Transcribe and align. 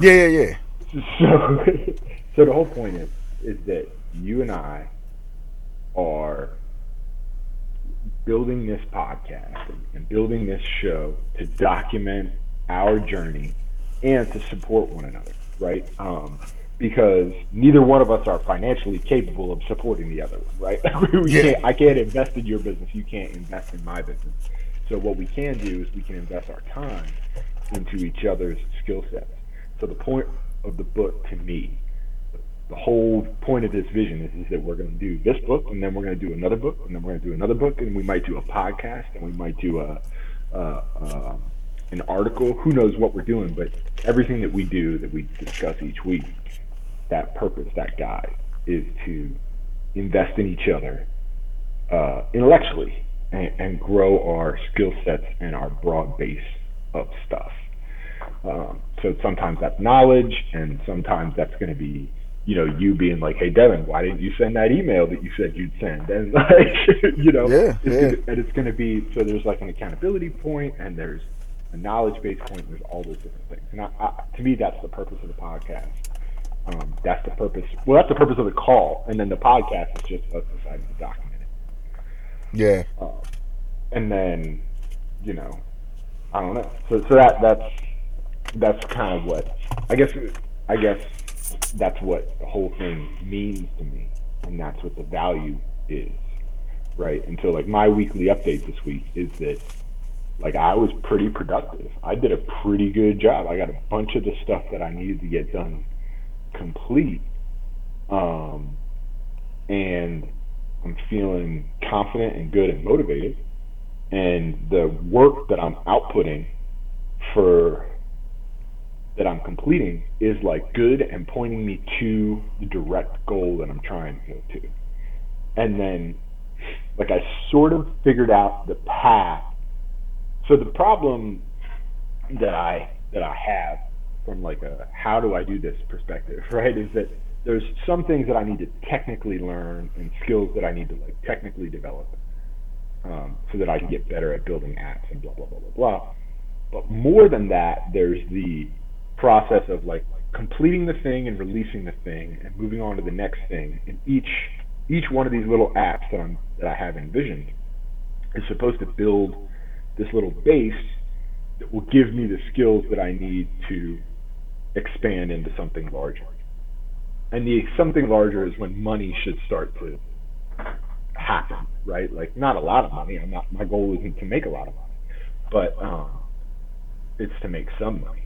Yeah, 0.00 0.26
yeah, 0.26 0.26
yeah. 0.92 1.02
So, 1.18 1.64
so 2.36 2.44
the 2.44 2.52
whole 2.52 2.66
point 2.66 2.96
is, 2.96 3.08
is 3.42 3.58
that 3.66 3.88
you 4.14 4.42
and 4.42 4.50
I 4.50 4.88
are 5.96 6.50
building 8.24 8.66
this 8.66 8.80
podcast 8.92 9.68
and, 9.94 10.08
building 10.08 10.46
this 10.46 10.62
show 10.80 11.14
to 11.38 11.46
document 11.46 12.32
our 12.68 12.98
journey 12.98 13.54
and 14.02 14.30
to 14.32 14.40
support 14.48 14.88
one 14.88 15.04
another, 15.04 15.32
right? 15.60 15.84
Um, 15.98 16.38
because 16.78 17.32
neither 17.52 17.82
one 17.82 18.00
of 18.00 18.10
us 18.10 18.26
are 18.26 18.38
financially 18.40 18.98
capable 18.98 19.52
of 19.52 19.62
supporting 19.68 20.08
the 20.08 20.22
other 20.22 20.38
one, 20.38 20.58
right? 20.58 20.80
we 21.12 21.32
Yeah. 21.32 21.42
can't, 21.52 21.64
I 21.64 21.72
can't 21.74 21.98
invest 21.98 22.36
in 22.36 22.46
your 22.46 22.58
business, 22.58 22.88
you 22.92 23.04
can't 23.04 23.30
invest 23.32 23.74
in 23.74 23.84
my 23.84 24.00
business. 24.02 24.34
So 24.88 24.98
what 24.98 25.16
we 25.16 25.26
can 25.26 25.58
do 25.58 25.82
is 25.82 25.94
we 25.94 26.02
can 26.02 26.16
invest 26.16 26.48
our 26.50 26.62
time 26.72 27.06
into 27.72 27.96
each 27.96 28.24
other's 28.24 28.58
skill 28.82 29.04
sets. 29.12 29.30
So 29.80 29.86
the 29.86 29.94
point 29.94 30.26
of 30.64 30.76
the 30.76 30.84
book 30.84 31.26
to 31.28 31.36
me, 31.36 31.78
the 32.68 32.76
whole 32.76 33.26
point 33.40 33.64
of 33.64 33.72
this 33.72 33.86
vision 33.86 34.22
is, 34.22 34.44
is 34.44 34.50
that 34.50 34.62
we're 34.62 34.76
going 34.76 34.92
to 34.92 34.98
do 34.98 35.18
this 35.24 35.42
book, 35.46 35.64
and 35.70 35.82
then 35.82 35.94
we're 35.94 36.04
going 36.04 36.18
to 36.18 36.26
do 36.26 36.32
another 36.32 36.56
book, 36.56 36.78
and 36.86 36.94
then 36.94 37.02
we're 37.02 37.12
going 37.12 37.20
to 37.20 37.26
do 37.28 37.32
another 37.32 37.54
book, 37.54 37.80
and 37.80 37.96
we 37.96 38.02
might 38.02 38.24
do 38.26 38.36
a 38.36 38.42
podcast, 38.42 39.06
and 39.14 39.24
we 39.24 39.32
might 39.32 39.56
do 39.58 39.80
a, 39.80 40.00
a, 40.52 40.60
a 40.60 41.38
an 41.92 42.02
article. 42.02 42.52
Who 42.52 42.72
knows 42.72 42.96
what 42.96 43.14
we're 43.14 43.22
doing? 43.22 43.54
But 43.54 43.72
everything 44.04 44.40
that 44.42 44.52
we 44.52 44.64
do, 44.64 44.98
that 44.98 45.12
we 45.12 45.22
discuss 45.38 45.82
each 45.82 46.04
week, 46.04 46.24
that 47.08 47.34
purpose, 47.34 47.68
that 47.74 47.96
guide, 47.96 48.36
is 48.66 48.84
to 49.06 49.34
invest 49.94 50.38
in 50.38 50.46
each 50.46 50.68
other 50.68 51.06
uh, 51.90 52.22
intellectually 52.32 53.04
and, 53.32 53.52
and 53.58 53.80
grow 53.80 54.22
our 54.28 54.58
skill 54.72 54.92
sets 55.04 55.24
and 55.40 55.56
our 55.56 55.70
broad 55.70 56.16
base 56.16 56.38
of 56.94 57.08
stuff. 57.26 57.50
Um, 58.44 58.80
so 59.02 59.14
sometimes 59.22 59.58
that's 59.60 59.78
knowledge, 59.80 60.34
and 60.52 60.80
sometimes 60.86 61.34
that's 61.36 61.52
going 61.60 61.68
to 61.68 61.74
be, 61.74 62.10
you 62.46 62.56
know, 62.56 62.64
you 62.78 62.94
being 62.94 63.20
like, 63.20 63.36
"Hey, 63.36 63.50
Devin, 63.50 63.86
why 63.86 64.02
didn't 64.02 64.20
you 64.20 64.32
send 64.38 64.56
that 64.56 64.70
email 64.72 65.06
that 65.06 65.22
you 65.22 65.30
said 65.36 65.54
you'd 65.56 65.72
send?" 65.80 66.08
And 66.08 66.32
like, 66.34 66.74
you 67.16 67.32
know, 67.32 67.48
Yeah, 67.48 67.76
it's 67.82 67.94
yeah. 67.94 68.00
Gonna, 68.10 68.22
and 68.28 68.38
it's 68.38 68.52
going 68.52 68.66
to 68.66 68.72
be 68.72 69.06
so 69.14 69.22
there's 69.24 69.44
like 69.44 69.60
an 69.60 69.68
accountability 69.68 70.30
point, 70.30 70.74
and 70.78 70.96
there's 70.96 71.22
a 71.72 71.76
knowledge 71.76 72.20
based 72.22 72.40
point. 72.40 72.62
And 72.62 72.70
there's 72.70 72.82
all 72.90 73.02
those 73.04 73.18
different 73.18 73.48
things, 73.48 73.62
and 73.72 73.80
I, 73.82 73.90
I, 74.00 74.22
to 74.36 74.42
me, 74.42 74.54
that's 74.54 74.80
the 74.82 74.88
purpose 74.88 75.18
of 75.22 75.28
the 75.28 75.34
podcast. 75.34 75.90
Um, 76.66 76.94
that's 77.04 77.24
the 77.24 77.30
purpose. 77.32 77.64
Well, 77.86 77.96
that's 77.96 78.08
the 78.08 78.14
purpose 78.14 78.36
of 78.38 78.44
the 78.46 78.52
call, 78.52 79.04
and 79.08 79.18
then 79.20 79.28
the 79.28 79.36
podcast 79.36 79.96
is 79.96 80.02
just 80.20 80.34
us 80.34 80.44
deciding 80.56 80.86
to 80.86 80.94
document 80.98 81.42
it 81.42 81.48
Yeah. 82.52 82.82
and 83.92 84.10
then 84.10 84.62
you 85.22 85.34
know 85.34 85.58
i 86.32 86.40
don't 86.40 86.54
know 86.54 86.70
so 86.88 87.00
so 87.08 87.14
that 87.16 87.40
that's 87.42 87.62
that's 88.56 88.84
kind 88.86 89.18
of 89.18 89.24
what 89.24 89.56
i 89.88 89.96
guess 89.96 90.12
i 90.68 90.76
guess 90.76 91.00
that's 91.74 92.00
what 92.02 92.38
the 92.40 92.46
whole 92.46 92.72
thing 92.78 93.08
means 93.22 93.68
to 93.78 93.84
me 93.84 94.08
and 94.44 94.58
that's 94.58 94.82
what 94.82 94.96
the 94.96 95.02
value 95.04 95.58
is 95.88 96.10
right? 97.00 97.26
And 97.26 97.38
so 97.42 97.48
like 97.48 97.66
my 97.66 97.88
weekly 97.88 98.26
update 98.26 98.66
this 98.66 98.84
week 98.84 99.06
is 99.14 99.30
that 99.38 99.60
like 100.38 100.54
i 100.54 100.74
was 100.74 100.90
pretty 101.02 101.28
productive. 101.28 101.90
I 102.02 102.14
did 102.14 102.32
a 102.32 102.36
pretty 102.62 102.92
good 102.92 103.20
job. 103.20 103.46
I 103.46 103.56
got 103.56 103.70
a 103.70 103.78
bunch 103.88 104.14
of 104.14 104.24
the 104.24 104.34
stuff 104.42 104.64
that 104.70 104.82
i 104.82 104.90
needed 104.90 105.20
to 105.20 105.26
get 105.26 105.52
done 105.52 105.84
complete 106.52 107.20
um 108.10 108.76
and 109.68 110.28
i'm 110.84 110.96
feeling 111.08 111.70
confident 111.88 112.36
and 112.36 112.52
good 112.52 112.70
and 112.70 112.84
motivated. 112.84 113.36
And 114.12 114.68
the 114.70 114.88
work 114.88 115.48
that 115.48 115.60
I'm 115.60 115.76
outputting 115.86 116.46
for 117.32 117.86
that 119.16 119.26
I'm 119.26 119.40
completing 119.40 120.04
is 120.20 120.36
like 120.42 120.72
good 120.74 121.00
and 121.00 121.26
pointing 121.26 121.64
me 121.66 121.82
to 122.00 122.42
the 122.60 122.66
direct 122.66 123.24
goal 123.26 123.58
that 123.58 123.68
I'm 123.68 123.80
trying 123.80 124.20
to 124.20 124.34
go 124.34 124.40
to. 124.54 124.68
And 125.56 125.78
then 125.78 126.14
like 126.98 127.10
I 127.10 127.18
sort 127.50 127.72
of 127.72 127.88
figured 128.04 128.30
out 128.30 128.66
the 128.66 128.76
path. 128.86 129.42
So 130.48 130.56
the 130.56 130.66
problem 130.66 131.42
that 132.40 132.54
I 132.54 132.90
that 133.12 133.22
I 133.22 133.34
have 133.34 133.78
from 134.24 134.42
like 134.42 134.62
a 134.62 134.88
how 134.92 135.20
do 135.20 135.34
I 135.34 135.44
do 135.44 135.58
this 135.58 135.76
perspective, 135.88 136.40
right, 136.52 136.76
is 136.76 136.88
that 136.94 137.08
there's 137.44 137.62
some 137.86 138.04
things 138.04 138.26
that 138.28 138.36
I 138.36 138.44
need 138.44 138.58
to 138.58 138.66
technically 138.88 139.38
learn 139.38 139.90
and 139.96 140.10
skills 140.24 140.50
that 140.54 140.64
I 140.64 140.72
need 140.72 140.88
to 140.90 140.94
like 140.96 141.16
technically 141.22 141.70
develop 141.70 142.06
um, 143.04 143.38
so 143.50 143.58
that 143.58 143.68
I 143.68 143.78
can 143.78 143.88
get 143.88 144.08
better 144.08 144.34
at 144.34 144.44
building 144.44 144.76
apps 144.78 145.10
and 145.10 145.22
blah 145.22 145.32
blah 145.32 145.46
blah 145.46 145.58
blah 145.58 145.70
blah. 145.70 146.14
But 146.72 146.90
more 146.90 147.28
than 147.28 147.48
that, 147.48 147.78
there's 147.92 148.20
the 148.30 148.68
process 149.20 149.62
of 149.68 149.84
like 149.84 150.04
completing 150.34 150.86
the 150.86 150.94
thing 151.02 151.28
and 151.28 151.38
releasing 151.38 151.84
the 151.84 151.94
thing 152.04 152.38
and 152.44 152.56
moving 152.56 152.80
on 152.80 152.96
to 152.96 153.02
the 153.02 153.10
next 153.10 153.40
thing. 153.48 153.80
And 153.86 153.98
each 154.06 154.28
each 154.88 155.04
one 155.10 155.26
of 155.26 155.32
these 155.32 155.46
little 155.46 155.70
apps 155.76 156.10
that 156.10 156.20
I'm 156.20 156.38
that 156.58 156.66
I 156.66 156.74
have 156.74 156.96
envisioned 156.96 157.48
is 158.34 158.42
supposed 158.48 158.80
to 158.80 158.86
build 158.86 159.34
this 159.98 160.08
little 160.12 160.30
base 160.30 160.72
that 161.58 161.72
will 161.72 161.82
give 161.82 162.12
me 162.14 162.26
the 162.26 162.38
skills 162.52 162.84
that 162.90 162.98
I 162.98 163.12
need 163.12 163.48
to 163.68 163.98
expand 164.74 165.30
into 165.30 165.50
something 165.56 165.90
larger. 165.92 166.26
And 167.32 167.46
the 167.46 167.60
something 167.76 168.08
larger 168.08 168.46
is 168.46 168.52
when 168.58 168.80
money 168.82 169.16
should 169.24 169.36
start 169.46 169.74
to 169.78 169.98
happen, 171.14 171.66
right? 171.84 172.12
Like 172.12 172.36
not 172.36 172.56
a 172.56 172.60
lot 172.60 172.84
of 172.84 172.92
money. 172.92 173.18
I'm 173.18 173.30
not. 173.30 173.52
My 173.52 173.64
goal 173.64 173.96
isn't 173.98 174.18
to 174.18 174.24
make 174.24 174.46
a 174.46 174.48
lot 174.48 174.68
of 174.68 174.74
money, 174.74 174.94
but 175.52 175.82
um, 175.82 176.10
it's 177.18 177.32
to 177.42 177.48
make 177.48 177.66
some 177.78 178.00
money, 178.00 178.19